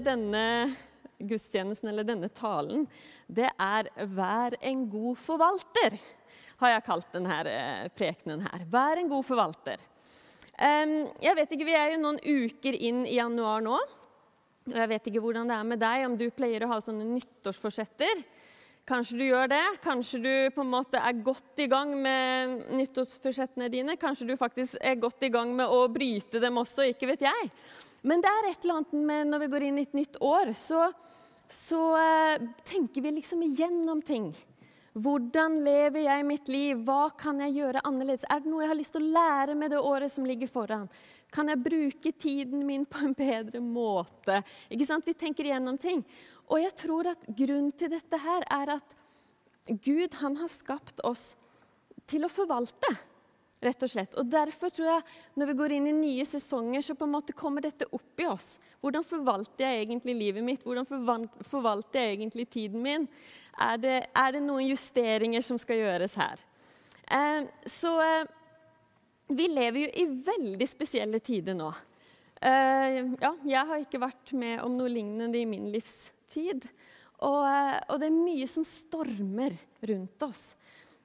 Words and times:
denne 0.00 0.46
gudstjenesten, 1.22 1.90
eller 1.90 2.06
denne 2.06 2.28
talen, 2.32 2.86
det 3.28 3.50
er 3.58 3.88
'Vær 3.96 4.56
en 4.60 4.88
god 4.90 5.16
forvalter', 5.16 5.98
har 6.58 6.68
jeg 6.68 6.84
kalt 6.84 7.12
denne 7.12 7.38
eh, 7.46 7.88
prekenen 7.88 8.40
her. 8.40 8.64
Vær 8.70 8.98
en 8.98 9.08
god 9.08 9.24
forvalter. 9.24 9.78
Jeg 10.62 11.34
vet 11.36 11.52
ikke, 11.52 11.64
Vi 11.64 11.74
er 11.74 11.92
jo 11.92 12.02
noen 12.02 12.20
uker 12.22 12.76
inn 12.76 13.06
i 13.06 13.16
januar 13.16 13.60
nå. 13.60 13.74
og 13.74 14.76
Jeg 14.76 14.88
vet 14.88 15.06
ikke 15.06 15.20
hvordan 15.20 15.48
det 15.48 15.56
er 15.56 15.64
med 15.64 15.80
deg, 15.80 16.06
om 16.06 16.16
du 16.16 16.30
pleier 16.30 16.62
å 16.62 16.68
ha 16.68 16.78
sånne 16.80 17.04
nyttårsforsetter. 17.04 18.22
Kanskje 18.86 19.18
du 19.18 19.24
gjør 19.24 19.48
det. 19.48 19.62
Kanskje 19.82 20.18
du 20.22 20.50
på 20.54 20.62
en 20.62 20.70
måte 20.70 20.98
er 20.98 21.22
godt 21.22 21.58
i 21.62 21.68
gang 21.70 21.94
med 22.02 22.66
nyttårsforsettene 22.74 23.70
dine. 23.70 23.96
Kanskje 23.96 24.26
du 24.26 24.36
faktisk 24.36 24.76
er 24.80 24.98
godt 24.98 25.22
i 25.22 25.30
gang 25.30 25.54
med 25.54 25.70
å 25.70 25.86
bryte 25.90 26.40
dem 26.42 26.58
også. 26.58 26.88
Ikke 26.90 27.06
vet 27.10 27.22
jeg. 27.26 27.50
Men 28.02 28.22
det 28.22 28.30
er 28.30 28.48
et 28.50 28.64
eller 28.64 28.80
annet 28.80 28.94
med 29.10 29.28
når 29.30 29.44
vi 29.44 29.50
går 29.52 29.66
inn 29.66 29.78
i 29.78 29.84
et 29.86 29.94
nytt 29.94 30.16
år, 30.24 30.52
så, 30.58 30.88
så 31.46 31.82
uh, 31.94 32.48
tenker 32.66 33.04
vi 33.04 33.14
liksom 33.18 33.44
igjennom 33.46 34.02
ting. 34.02 34.32
Hvordan 34.92 35.62
lever 35.64 36.02
jeg 36.04 36.24
mitt 36.28 36.48
liv? 36.52 36.80
Hva 36.84 37.06
kan 37.16 37.38
jeg 37.40 37.54
gjøre 37.62 37.80
annerledes? 37.88 38.26
Er 38.28 38.42
det 38.42 38.50
noe 38.50 38.64
jeg 38.64 38.72
har 38.74 38.76
lyst 38.76 38.92
til 38.92 39.06
å 39.06 39.12
lære 39.14 39.54
med 39.56 39.72
det 39.72 39.80
året 39.80 40.12
som 40.12 40.26
ligger 40.28 40.50
foran? 40.52 40.90
Kan 41.32 41.48
jeg 41.48 41.62
bruke 41.64 42.12
tiden 42.12 42.66
min 42.68 42.84
på 42.84 43.00
en 43.06 43.14
bedre 43.16 43.62
måte? 43.64 44.42
Ikke 44.68 44.88
sant? 44.90 45.06
Vi 45.08 45.14
tenker 45.16 45.48
igjennom 45.48 45.78
ting. 45.80 46.02
Og 46.50 46.60
jeg 46.60 46.74
tror 46.82 47.08
at 47.14 47.24
grunnen 47.30 47.72
til 47.72 47.94
dette 47.94 48.20
her 48.20 48.44
er 48.52 48.74
at 48.76 48.98
Gud 49.80 50.18
han 50.20 50.36
har 50.42 50.52
skapt 50.52 51.00
oss 51.08 51.30
til 52.10 52.26
å 52.26 52.32
forvalte 52.32 52.92
rett 53.62 53.84
og 53.86 53.92
slett. 53.92 54.16
Og 54.18 54.28
Derfor 54.30 54.72
tror 54.74 54.88
jeg 54.90 55.04
når 55.38 55.50
vi 55.50 55.56
går 55.60 55.76
inn 55.76 55.88
i 55.90 55.94
nye 55.96 56.26
sesonger, 56.28 56.84
så 56.84 56.96
på 56.98 57.06
en 57.06 57.14
måte 57.14 57.36
kommer 57.36 57.64
dette 57.64 57.88
opp 57.90 58.22
i 58.22 58.28
oss. 58.28 58.56
Hvordan 58.82 59.06
forvalter 59.06 59.68
jeg 59.68 59.86
egentlig 59.86 60.16
livet 60.18 60.44
mitt? 60.44 60.64
Hvordan 60.66 60.88
forvalter 61.48 62.02
jeg 62.02 62.16
egentlig 62.16 62.48
tiden 62.50 62.82
min? 62.82 63.06
Er 63.60 63.78
det, 63.78 63.98
er 64.10 64.34
det 64.34 64.42
noen 64.42 64.66
justeringer 64.66 65.44
som 65.44 65.60
skal 65.60 65.82
gjøres 65.82 66.16
her? 66.18 66.42
Eh, 67.06 67.46
så 67.70 67.94
eh, 68.02 68.30
vi 69.32 69.48
lever 69.48 69.84
jo 69.84 69.90
i 70.02 70.06
veldig 70.26 70.68
spesielle 70.68 71.20
tider 71.24 71.56
nå. 71.56 71.70
Eh, 72.42 72.98
ja, 73.22 73.30
jeg 73.46 73.68
har 73.68 73.84
ikke 73.84 74.02
vært 74.02 74.32
med 74.34 74.64
om 74.64 74.74
noe 74.74 74.90
lignende 74.90 75.38
i 75.38 75.46
min 75.46 75.68
livstid. 75.70 76.66
Og, 77.22 77.44
eh, 77.46 77.78
og 77.86 78.00
det 78.02 78.08
er 78.08 78.16
mye 78.16 78.48
som 78.50 78.66
stormer 78.66 79.54
rundt 79.88 80.26
oss. 80.26 80.42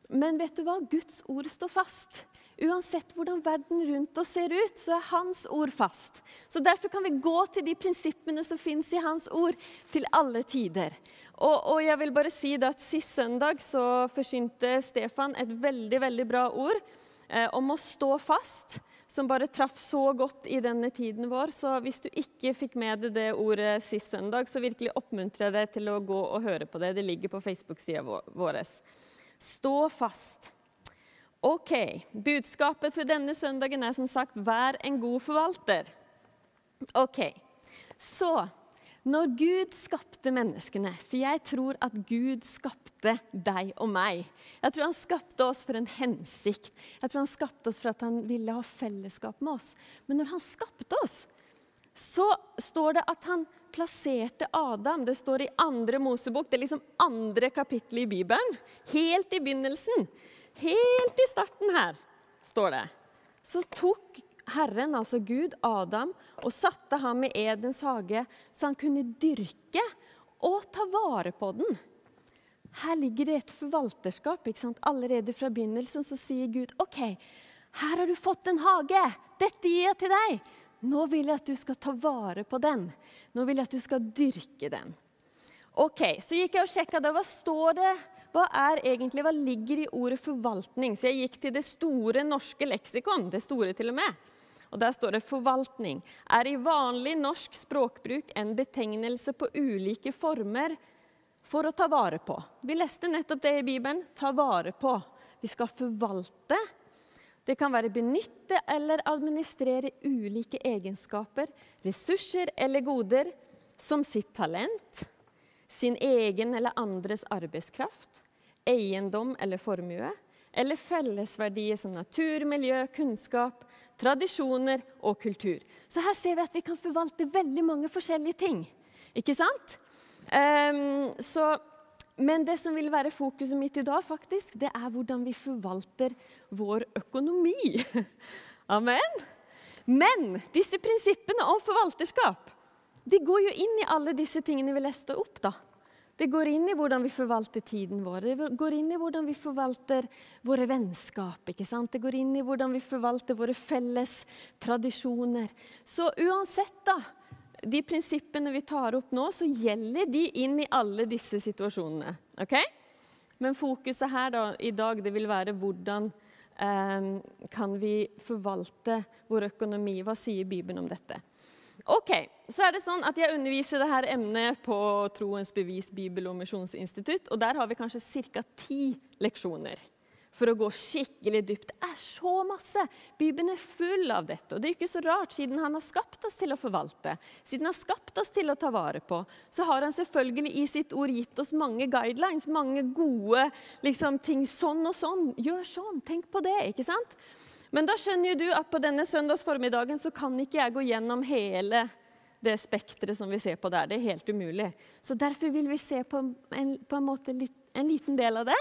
Men 0.10 0.40
vet 0.40 0.56
du 0.58 0.64
hva? 0.66 0.80
Guds 0.90 1.22
ord 1.30 1.50
står 1.52 1.72
fast. 1.72 2.24
Uansett 2.58 3.12
hvordan 3.14 3.44
verden 3.46 3.84
rundt 3.86 4.18
oss 4.18 4.32
ser 4.34 4.50
ut, 4.50 4.80
så 4.82 4.96
er 4.96 5.10
Hans 5.12 5.44
ord 5.54 5.70
fast. 5.74 6.24
Så 6.50 6.60
Derfor 6.64 6.90
kan 6.90 7.06
vi 7.06 7.14
gå 7.22 7.38
til 7.54 7.68
de 7.68 7.76
prinsippene 7.78 8.42
som 8.46 8.58
fins 8.58 8.90
i 8.94 9.02
Hans 9.04 9.28
ord, 9.30 9.54
til 9.94 10.08
alle 10.10 10.42
tider. 10.42 10.96
Og, 11.38 11.54
og, 11.54 11.82
jeg 11.86 12.00
vil 12.02 12.14
bare 12.16 12.34
si 12.34 12.56
at 12.58 12.82
Sist 12.82 13.14
søndag 13.14 13.62
så 13.62 14.08
forsynte 14.10 14.80
Stefan 14.82 15.38
et 15.38 15.54
veldig 15.54 16.02
veldig 16.02 16.26
bra 16.26 16.48
ord 16.50 16.82
eh, 17.30 17.46
om 17.54 17.70
å 17.76 17.78
stå 17.78 18.16
fast, 18.18 18.80
som 19.06 19.30
bare 19.30 19.50
traff 19.54 19.78
så 19.78 20.10
godt 20.18 20.50
i 20.50 20.58
denne 20.64 20.90
tiden 20.90 21.30
vår. 21.30 21.54
Så 21.54 21.78
hvis 21.86 22.02
du 22.02 22.10
ikke 22.10 22.58
fikk 22.58 22.74
med 22.82 23.06
deg 23.06 23.16
det 23.20 23.30
ordet 23.38 23.78
sist 23.86 24.18
søndag, 24.18 24.50
så 24.50 24.64
virkelig 24.66 24.96
oppmuntrer 24.98 25.52
jeg 25.52 25.60
deg 25.60 25.74
til 25.78 25.94
å 25.94 26.02
gå 26.02 26.20
og 26.26 26.50
høre 26.50 26.66
på 26.66 26.82
det. 26.82 26.96
Det 26.98 27.06
ligger 27.06 27.38
på 27.38 27.46
Facebook-sida 27.52 28.02
vår. 28.02 28.64
Stå 29.38 29.80
fast. 29.94 30.57
Ok, 31.46 31.72
budskapet 32.12 32.96
for 32.96 33.06
denne 33.06 33.36
søndagen 33.38 33.84
er 33.84 33.94
som 33.94 34.08
sagt 34.08 34.36
'vær 34.36 34.78
en 34.84 35.00
god 35.00 35.22
forvalter'. 35.22 35.88
Ok, 36.96 37.34
så 37.98 38.50
når 39.08 39.30
Gud 39.40 39.74
skapte 39.78 40.34
menneskene 40.36 40.92
For 40.92 41.18
jeg 41.22 41.44
tror 41.48 41.78
at 41.80 41.94
Gud 42.10 42.44
skapte 42.44 43.14
deg 43.32 43.72
og 43.78 43.88
meg. 43.90 44.26
Jeg 44.64 44.74
tror 44.74 44.84
han 44.84 44.98
skapte 44.98 45.46
oss 45.46 45.64
for 45.64 45.80
en 45.80 45.88
hensikt. 45.88 46.74
Jeg 47.02 47.10
tror 47.10 47.22
han 47.22 47.28
skapte 47.32 47.72
oss 47.72 47.80
for 47.80 47.94
at 47.94 48.02
han 48.02 48.28
ville 48.28 48.52
ha 48.52 48.62
fellesskap 48.62 49.40
med 49.40 49.54
oss. 49.54 49.76
Men 50.08 50.18
når 50.18 50.26
han 50.34 50.44
skapte 50.44 51.00
oss, 51.04 51.26
så 51.96 52.28
står 52.60 53.00
det 53.00 53.06
at 53.08 53.30
han 53.32 53.46
plasserte 53.72 54.50
Adam. 54.52 55.06
Det 55.06 55.16
står 55.16 55.46
i 55.46 55.52
andre 55.58 56.02
Mosebok. 56.04 56.50
Det 56.50 56.60
er 56.60 56.66
liksom 56.66 56.84
andre 57.00 57.50
kapittel 57.50 58.04
i 58.04 58.10
Bibelen. 58.10 58.60
Helt 58.92 59.34
i 59.34 59.40
begynnelsen. 59.40 60.08
Helt 60.58 61.20
i 61.22 61.28
starten 61.30 61.76
her 61.76 61.98
står 62.46 62.72
det. 62.74 62.86
Så 63.46 63.62
tok 63.70 64.20
Herren, 64.56 64.96
altså 64.96 65.20
Gud, 65.20 65.54
Adam 65.62 66.14
og 66.44 66.54
satte 66.56 66.98
ham 67.04 67.26
i 67.28 67.32
Edens 67.36 67.82
hage, 67.84 68.24
så 68.52 68.70
han 68.70 68.78
kunne 68.80 69.04
dyrke 69.20 69.84
og 70.48 70.66
ta 70.74 70.86
vare 70.92 71.34
på 71.36 71.52
den. 71.58 71.78
Her 72.84 72.96
ligger 73.00 73.30
det 73.30 73.36
et 73.42 73.54
forvalterskap. 73.54 74.48
ikke 74.48 74.60
sant? 74.60 74.80
Allerede 74.82 75.34
fra 75.34 75.50
begynnelsen 75.50 76.06
så 76.06 76.18
sier 76.20 76.48
Gud 76.52 76.74
OK, 76.82 77.00
her 77.82 77.98
har 77.98 78.08
du 78.08 78.16
fått 78.16 78.48
en 78.48 78.62
hage. 78.62 79.04
Dette 79.40 79.70
gir 79.70 79.88
jeg 79.88 79.98
til 80.02 80.14
deg. 80.14 80.40
Nå 80.88 81.08
vil 81.10 81.30
jeg 81.30 81.42
at 81.42 81.50
du 81.50 81.56
skal 81.58 81.78
ta 81.82 81.94
vare 81.98 82.44
på 82.46 82.60
den. 82.62 82.86
Nå 83.34 83.46
vil 83.48 83.58
jeg 83.58 83.70
at 83.70 83.76
du 83.78 83.82
skal 83.82 84.12
dyrke 84.14 84.70
den. 84.74 84.94
Ok, 85.78 86.22
Så 86.22 86.38
gikk 86.38 86.58
jeg 86.58 86.66
og 86.66 86.72
sjekka. 86.72 87.02
Hva 87.02 87.24
står 87.26 87.78
det 87.78 87.94
hva 88.34 88.46
er 88.52 88.82
egentlig, 88.84 89.24
hva 89.26 89.34
ligger 89.34 89.84
i 89.84 89.92
ordet 89.92 90.20
forvaltning? 90.22 90.98
Så 90.98 91.10
jeg 91.10 91.24
gikk 91.24 91.38
til 91.42 91.56
det 91.56 91.64
store 91.66 92.26
norske 92.28 92.68
leksikon, 92.68 93.30
det 93.34 93.44
store 93.46 93.74
til 93.78 93.94
og 93.94 94.00
med. 94.02 94.34
Og 94.72 94.80
Der 94.80 94.92
står 94.92 95.12
det 95.12 95.24
'forvaltning' 95.24 96.02
er 96.30 96.48
i 96.48 96.56
vanlig 96.56 97.16
norsk 97.18 97.54
språkbruk 97.56 98.32
en 98.36 98.56
betegnelse 98.56 99.34
på 99.34 99.48
ulike 99.56 100.12
former 100.12 100.76
for 101.42 101.64
å 101.64 101.72
ta 101.72 101.88
vare 101.88 102.20
på. 102.20 102.36
Vi 102.62 102.76
leste 102.76 103.08
nettopp 103.08 103.42
det 103.42 103.60
i 103.60 103.64
Bibelen. 103.64 104.04
Ta 104.16 104.32
vare 104.32 104.72
på. 104.72 105.02
Vi 105.42 105.48
skal 105.48 105.68
forvalte. 105.68 106.58
Det 107.46 107.56
kan 107.56 107.72
være 107.72 107.90
benytte 107.90 108.60
eller 108.68 109.02
administrere 109.06 109.94
ulike 110.04 110.60
egenskaper, 110.60 111.48
ressurser 111.82 112.50
eller 112.58 112.82
goder, 112.82 113.32
som 113.78 114.04
sitt 114.04 114.34
talent, 114.34 115.04
sin 115.68 115.96
egen 115.96 116.56
eller 116.58 116.76
andres 116.76 117.24
arbeidskraft, 117.30 118.17
eiendom 118.68 119.36
eller 119.40 119.62
formue, 119.62 120.12
eller 120.52 120.80
fellesverdier 120.80 121.78
som 121.80 121.94
natur, 121.94 122.46
miljø, 122.50 122.82
kunnskap, 122.96 123.64
tradisjoner 123.98 124.84
og 125.02 125.20
kultur. 125.22 125.62
Så 125.90 126.04
her 126.06 126.18
ser 126.18 126.38
vi 126.38 126.46
at 126.46 126.58
vi 126.58 126.64
kan 126.66 126.80
forvalte 126.80 127.30
veldig 127.34 127.64
mange 127.66 127.90
forskjellige 127.92 128.40
ting. 128.46 128.62
Ikke 129.18 129.36
sant? 129.38 129.78
Um, 130.28 131.14
så, 131.24 131.56
men 132.20 132.46
det 132.46 132.58
som 132.62 132.76
vil 132.78 132.92
være 132.94 133.14
fokuset 133.14 133.58
mitt 133.58 133.80
i 133.80 133.86
dag, 133.86 134.04
faktisk, 134.06 134.58
det 134.60 134.70
er 134.74 134.92
hvordan 134.94 135.24
vi 135.26 135.34
forvalter 135.38 136.14
vår 136.50 136.86
økonomi. 137.00 137.82
Amen. 138.78 139.24
Men 139.88 140.38
disse 140.54 140.82
prinsippene 140.84 141.46
om 141.48 141.62
forvalterskap 141.64 142.54
de 143.08 143.20
går 143.24 143.46
jo 143.46 143.54
inn 143.64 143.78
i 143.80 143.88
alle 143.88 144.12
disse 144.18 144.42
tingene 144.44 144.74
vi 144.76 144.84
leste 144.84 145.16
opp. 145.16 145.40
da. 145.40 145.54
Det 146.18 146.26
går 146.34 146.50
inn 146.50 146.66
i 146.70 146.74
hvordan 146.74 147.04
vi 147.06 147.12
forvalter 147.14 147.62
tiden 147.62 148.00
vår, 148.02 148.26
det 148.26 148.48
går 148.58 148.74
inn 148.74 148.90
i 148.90 148.98
hvordan 148.98 149.28
vi 149.28 149.36
forvalter 149.38 150.08
våre 150.42 150.66
vennskap. 150.66 151.52
ikke 151.52 151.66
sant? 151.66 151.92
Det 151.94 152.02
går 152.02 152.18
inn 152.18 152.32
i 152.40 152.42
hvordan 152.46 152.74
vi 152.74 152.82
forvalter 152.82 153.38
våre 153.38 153.54
felles 153.54 154.24
tradisjoner. 154.58 155.52
Så 155.86 156.10
uansett, 156.18 156.80
da, 156.90 156.98
de 157.62 157.84
prinsippene 157.86 158.52
vi 158.56 158.64
tar 158.66 158.98
opp 158.98 159.14
nå, 159.14 159.28
så 159.32 159.46
gjelder 159.46 160.10
de 160.10 160.26
inn 160.42 160.58
i 160.64 160.70
alle 160.74 161.06
disse 161.06 161.38
situasjonene. 161.44 162.16
ok? 162.42 162.58
Men 163.38 163.54
fokuset 163.54 164.10
her 164.10 164.34
da, 164.34 164.44
i 164.58 164.74
dag 164.74 165.04
det 165.06 165.14
vil 165.14 165.30
være 165.30 165.54
hvordan 165.54 166.10
eh, 166.58 167.12
kan 167.54 167.78
vi 167.78 167.96
forvalte 168.26 169.04
vår 169.30 169.52
økonomi. 169.52 170.00
Hva 170.02 170.18
sier 170.18 170.50
Bibelen 170.50 170.82
om 170.82 170.90
dette? 170.90 171.22
Ok, 171.88 172.10
så 172.52 172.66
er 172.68 172.74
det 172.76 172.84
sånn 172.84 173.04
at 173.08 173.16
Jeg 173.16 173.32
underviser 173.32 173.80
dette 173.80 174.12
emnet 174.12 174.60
på 174.66 174.78
Troens 175.16 175.54
bevis 175.56 175.88
bibel- 175.90 176.28
og 176.28 176.36
misjonsinstitutt. 176.36 177.32
og 177.32 177.40
Der 177.40 177.56
har 177.56 177.68
vi 177.68 177.76
kanskje 177.80 178.24
ca. 178.34 178.44
ti 178.56 179.00
leksjoner 179.20 179.80
for 180.38 180.52
å 180.52 180.58
gå 180.58 180.68
skikkelig 180.70 181.42
dypt. 181.48 181.72
Det 181.72 181.88
er 181.88 181.96
så 181.98 182.44
masse! 182.46 182.84
Bibelen 183.18 183.50
er 183.54 183.62
full 183.62 184.12
av 184.12 184.28
dette. 184.28 184.54
Og 184.54 184.62
det 184.62 184.70
er 184.70 184.76
ikke 184.76 184.92
så 184.92 185.02
rart, 185.02 185.34
siden 185.34 185.58
han 185.64 185.74
har 185.74 185.82
skapt 185.82 186.28
oss 186.28 186.38
til 186.38 186.54
å 186.54 186.60
forvalte, 186.60 187.16
siden 187.44 187.66
han 187.66 187.74
har 187.74 187.80
skapt 187.80 188.22
oss 188.22 188.30
til 188.36 188.52
å 188.52 188.58
ta 188.60 188.70
vare 188.70 189.02
på, 189.02 189.24
så 189.50 189.66
har 189.66 189.88
han 189.88 189.96
selvfølgelig 189.96 190.54
i 190.62 190.68
sitt 190.70 190.94
ord 190.94 191.10
gitt 191.10 191.40
oss 191.40 191.56
mange 191.58 191.88
guidelines, 191.90 192.46
mange 192.48 192.84
gode 192.94 193.48
liksom, 193.82 194.20
ting. 194.20 194.46
Sånn 194.46 194.86
og 194.86 194.94
sånn. 194.94 195.32
Gjør 195.42 195.66
sånn. 195.66 196.02
Tenk 196.06 196.30
på 196.30 196.44
det. 196.46 196.60
ikke 196.70 196.86
sant? 196.86 197.18
Men 197.78 197.86
da 197.86 197.94
skjønner 197.94 198.34
du 198.34 198.48
at 198.58 198.72
på 198.74 198.80
denne 198.82 199.04
søndagsformiddagen 199.06 200.00
så 200.02 200.10
kan 200.10 200.34
ikke 200.42 200.58
jeg 200.58 200.74
gå 200.74 200.82
gjennom 200.88 201.22
hele 201.28 201.84
det 202.42 202.56
spekteret 202.58 203.20
som 203.20 203.30
vi 203.30 203.38
ser 203.38 203.60
på 203.62 203.70
der. 203.70 203.86
Det 203.86 204.00
er 204.00 204.16
helt 204.16 204.30
umulig. 204.34 204.72
Så 205.06 205.14
derfor 205.14 205.54
vil 205.54 205.70
vi 205.70 205.78
se 205.78 206.00
på 206.02 206.24
en, 206.58 206.72
på 206.82 206.98
en 206.98 207.06
måte 207.06 207.36
en 207.38 207.92
liten 207.92 208.18
del 208.18 208.42
av 208.42 208.48
det. 208.50 208.58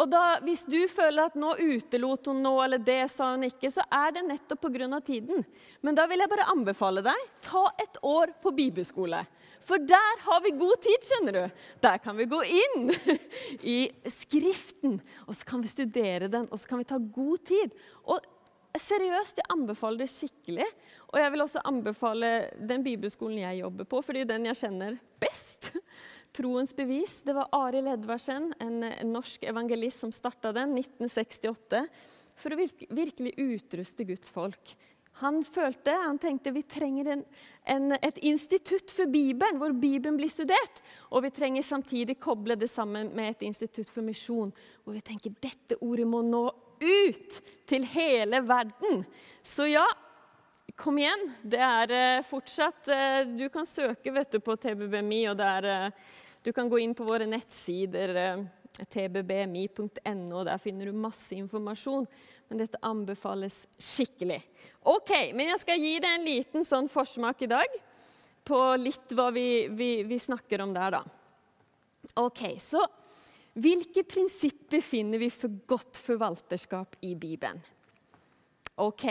Og 0.00 0.08
da, 0.08 0.40
Hvis 0.40 0.64
du 0.64 0.78
føler 0.88 1.28
at 1.28 1.36
nå 1.36 1.52
utelot 1.60 2.30
hun 2.30 2.40
noe, 2.44 2.64
eller 2.64 2.80
det 2.80 3.10
sa 3.12 3.32
hun 3.34 3.44
ikke, 3.44 3.70
så 3.72 3.84
er 3.92 4.14
det 4.16 4.24
nettopp 4.24 4.64
pga. 4.64 5.00
tiden. 5.00 5.44
Men 5.82 5.94
da 5.94 6.06
vil 6.06 6.18
jeg 6.18 6.32
bare 6.32 6.48
anbefale 6.52 7.02
deg 7.04 7.28
ta 7.44 7.66
et 7.78 7.98
år 8.02 8.32
på 8.42 8.54
bibelskole. 8.56 9.24
For 9.60 9.78
der 9.78 10.22
har 10.24 10.40
vi 10.42 10.56
god 10.58 10.80
tid, 10.82 11.04
skjønner 11.06 11.32
du. 11.32 11.64
Der 11.80 11.98
kan 11.98 12.16
vi 12.16 12.24
gå 12.24 12.42
inn 12.42 12.90
i 13.76 13.90
Skriften, 14.08 15.00
og 15.26 15.36
så 15.36 15.44
kan 15.44 15.62
vi 15.62 15.68
studere 15.68 16.28
den, 16.28 16.48
og 16.50 16.58
så 16.58 16.68
kan 16.68 16.78
vi 16.78 16.88
ta 16.88 16.98
god 16.98 17.44
tid. 17.46 17.76
Og 18.04 18.24
seriøst, 18.80 19.38
jeg 19.38 19.50
anbefaler 19.52 20.02
det 20.02 20.10
skikkelig. 20.10 20.66
Og 21.12 21.20
jeg 21.20 21.32
vil 21.34 21.44
også 21.44 21.62
anbefale 21.68 22.32
den 22.56 22.84
bibelskolen 22.84 23.42
jeg 23.44 23.60
jobber 23.60 23.88
på, 23.88 24.00
for 24.00 24.12
det 24.12 24.22
er 24.22 24.26
jo 24.26 24.32
den 24.32 24.48
jeg 24.48 24.60
kjenner 24.64 24.98
best. 25.20 25.74
Troens 26.32 26.72
bevis. 26.76 27.20
Det 27.26 27.34
var 27.36 27.50
Arild 27.52 27.88
Edvardsen, 27.92 28.52
en, 28.60 28.80
norsk 29.12 29.44
evangelist, 29.44 30.00
som 30.00 30.12
starta 30.14 30.52
den 30.56 30.72
1968 30.78 31.84
for 32.40 32.54
å 32.54 32.58
virkelig 32.88 33.34
utruste 33.36 34.06
Guds 34.08 34.32
folk. 34.32 34.74
Han 35.20 35.42
følte, 35.44 35.92
han 35.92 36.16
tenkte 36.18 36.54
vi 36.54 36.62
trenger 36.64 37.10
en, 37.12 37.24
en, 37.68 37.92
et 38.00 38.18
institutt 38.24 38.90
for 38.90 39.10
Bibelen, 39.12 39.58
hvor 39.60 39.74
Bibelen 39.76 40.16
blir 40.16 40.32
studert. 40.32 40.80
Og 41.12 41.26
vi 41.26 41.30
trenger 41.36 41.66
samtidig 41.66 42.16
koble 42.22 42.56
det 42.58 42.70
sammen 42.72 43.12
med 43.14 43.34
et 43.34 43.44
institutt 43.46 43.92
for 43.92 44.04
misjon, 44.06 44.54
hvor 44.82 44.96
vi 44.96 45.04
tenker 45.04 45.36
dette 45.36 45.78
ordet 45.84 46.08
må 46.08 46.24
nå 46.26 46.46
ut 46.82 47.38
til 47.68 47.84
hele 47.92 48.40
verden. 48.48 49.04
Så 49.44 49.68
ja, 49.70 49.84
kom 50.80 50.98
igjen. 50.98 51.28
Det 51.44 51.60
er 51.60 51.94
uh, 51.94 52.24
fortsatt 52.26 52.88
uh, 52.90 53.20
Du 53.28 53.46
kan 53.52 53.68
søke 53.68 54.24
du, 54.32 54.40
på 54.40 54.56
TBBMI, 54.56 55.22
og 55.30 55.38
det 55.38 55.52
er 55.60 55.70
uh, 55.70 56.10
du 56.42 56.52
kan 56.52 56.68
gå 56.68 56.78
inn 56.82 56.94
på 56.94 57.06
våre 57.06 57.26
nettsider, 57.26 58.14
eh, 58.18 58.44
tbbmi.no. 58.90 60.44
Der 60.44 60.58
finner 60.58 60.86
du 60.86 60.92
masse 60.92 61.34
informasjon. 61.36 62.06
Men 62.48 62.58
dette 62.58 62.80
anbefales 62.82 63.66
skikkelig. 63.78 64.42
Ok, 64.82 65.32
Men 65.34 65.52
jeg 65.52 65.60
skal 65.62 65.80
gi 65.80 65.98
deg 66.00 66.10
en 66.10 66.26
liten 66.26 66.64
sånn 66.64 66.88
forsmak 66.90 67.42
i 67.42 67.50
dag 67.52 67.76
på 68.44 68.58
litt 68.76 69.14
hva 69.14 69.30
vi, 69.30 69.68
vi, 69.70 70.02
vi 70.02 70.18
snakker 70.18 70.64
om 70.64 70.74
der, 70.74 70.98
da. 70.98 71.02
Ok, 72.20 72.42
så 72.60 72.82
hvilke 73.52 74.02
prinsipper 74.08 74.80
finner 74.80 75.20
vi 75.20 75.28
for 75.30 75.52
godt 75.68 76.00
forvalterskap 76.00 76.96
i 77.04 77.14
Bibelen? 77.14 77.60
Ok, 78.80 79.06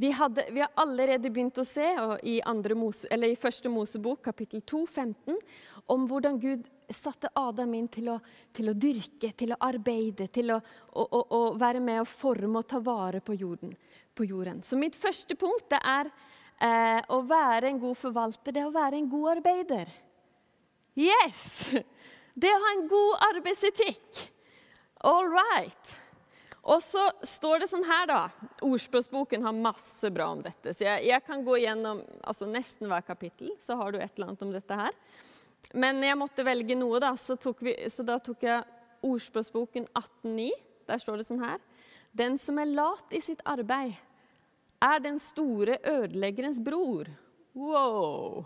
vi, 0.00 0.10
hadde, 0.10 0.44
vi, 0.50 0.60
har 0.60 0.70
allerede 0.78 1.30
begynt 1.30 1.58
å 1.58 1.64
se 1.66 1.88
i, 2.22 2.36
Mose, 2.78 3.08
i 3.10 3.34
første 3.34 3.68
Mosebok, 3.68 4.20
kapittel 4.28 4.62
2, 4.62 4.84
15, 4.86 5.40
om 5.90 6.04
hvordan 6.06 6.38
Gud 6.38 6.68
satte 6.94 7.32
Adam 7.34 7.74
inn 7.74 7.88
til 7.90 8.12
å, 8.12 8.20
til 8.54 8.70
å 8.70 8.76
dyrke, 8.78 9.32
til 9.34 9.56
å 9.56 9.58
arbeide, 9.66 10.28
til 10.30 10.54
å, 10.54 10.60
å, 10.94 11.02
å, 11.34 11.42
være 11.58 11.82
med 11.82 12.04
og 12.04 12.12
forme 12.12 12.62
og 12.62 12.70
ta 12.70 12.78
vare 12.78 13.18
på 13.26 13.34
jorden. 13.40 13.74
På 14.14 14.22
jorden. 14.22 14.62
Så 14.62 14.78
mitt 14.78 14.94
første 14.94 15.34
punkt 15.34 15.74
er 15.80 16.12
eh, 16.62 17.02
å 17.10 17.18
være 17.26 17.72
en 17.72 17.82
god 17.82 17.98
forvalter, 17.98 18.54
det 18.54 18.62
er 18.62 18.70
å 18.70 18.78
være 18.78 19.02
en 19.02 19.10
god 19.10 19.32
arbeider. 19.34 19.94
Yes! 20.94 21.72
Det 22.38 22.52
å 22.54 22.58
ha 22.62 22.68
en 22.76 22.84
god 22.86 23.22
arbeidsetikk. 23.34 24.20
All 25.02 25.26
right. 25.26 25.96
Og 26.68 26.82
så 26.84 27.06
står 27.24 27.62
det 27.62 27.70
sånn 27.70 27.86
her, 27.88 28.04
da. 28.10 28.20
Ordspråksboken 28.66 29.44
har 29.46 29.56
masse 29.56 30.10
bra 30.12 30.28
om 30.34 30.42
dette. 30.44 30.74
Så 30.76 30.84
jeg, 30.84 31.06
jeg 31.08 31.24
kan 31.24 31.44
gå 31.46 31.56
igjennom 31.62 32.02
altså 32.20 32.48
nesten 32.50 32.90
hver 32.90 33.06
kapittel, 33.06 33.54
så 33.64 33.78
har 33.80 33.94
du 33.94 34.00
et 34.00 34.10
eller 34.12 34.30
annet 34.30 34.44
om 34.44 34.52
dette 34.52 34.78
her. 34.82 34.98
Men 35.72 36.02
jeg 36.04 36.18
måtte 36.20 36.44
velge 36.46 36.76
noe, 36.78 37.00
da, 37.02 37.14
så, 37.16 37.38
vi, 37.64 37.74
så 37.92 38.04
da 38.06 38.18
tok 38.20 38.44
jeg 38.44 38.66
Ordspråksboken 39.08 39.88
18,9. 39.94 40.50
Der 40.88 41.00
står 41.00 41.20
det 41.20 41.28
sånn 41.28 41.44
her. 41.44 41.58
Den 42.16 42.36
som 42.40 42.58
er 42.60 42.70
lat 42.72 43.16
i 43.16 43.22
sitt 43.22 43.40
arbeid, 43.48 43.96
er 44.84 45.00
den 45.02 45.18
store 45.22 45.78
ødeleggerens 45.86 46.60
bror. 46.62 47.08
Wow! 47.56 48.44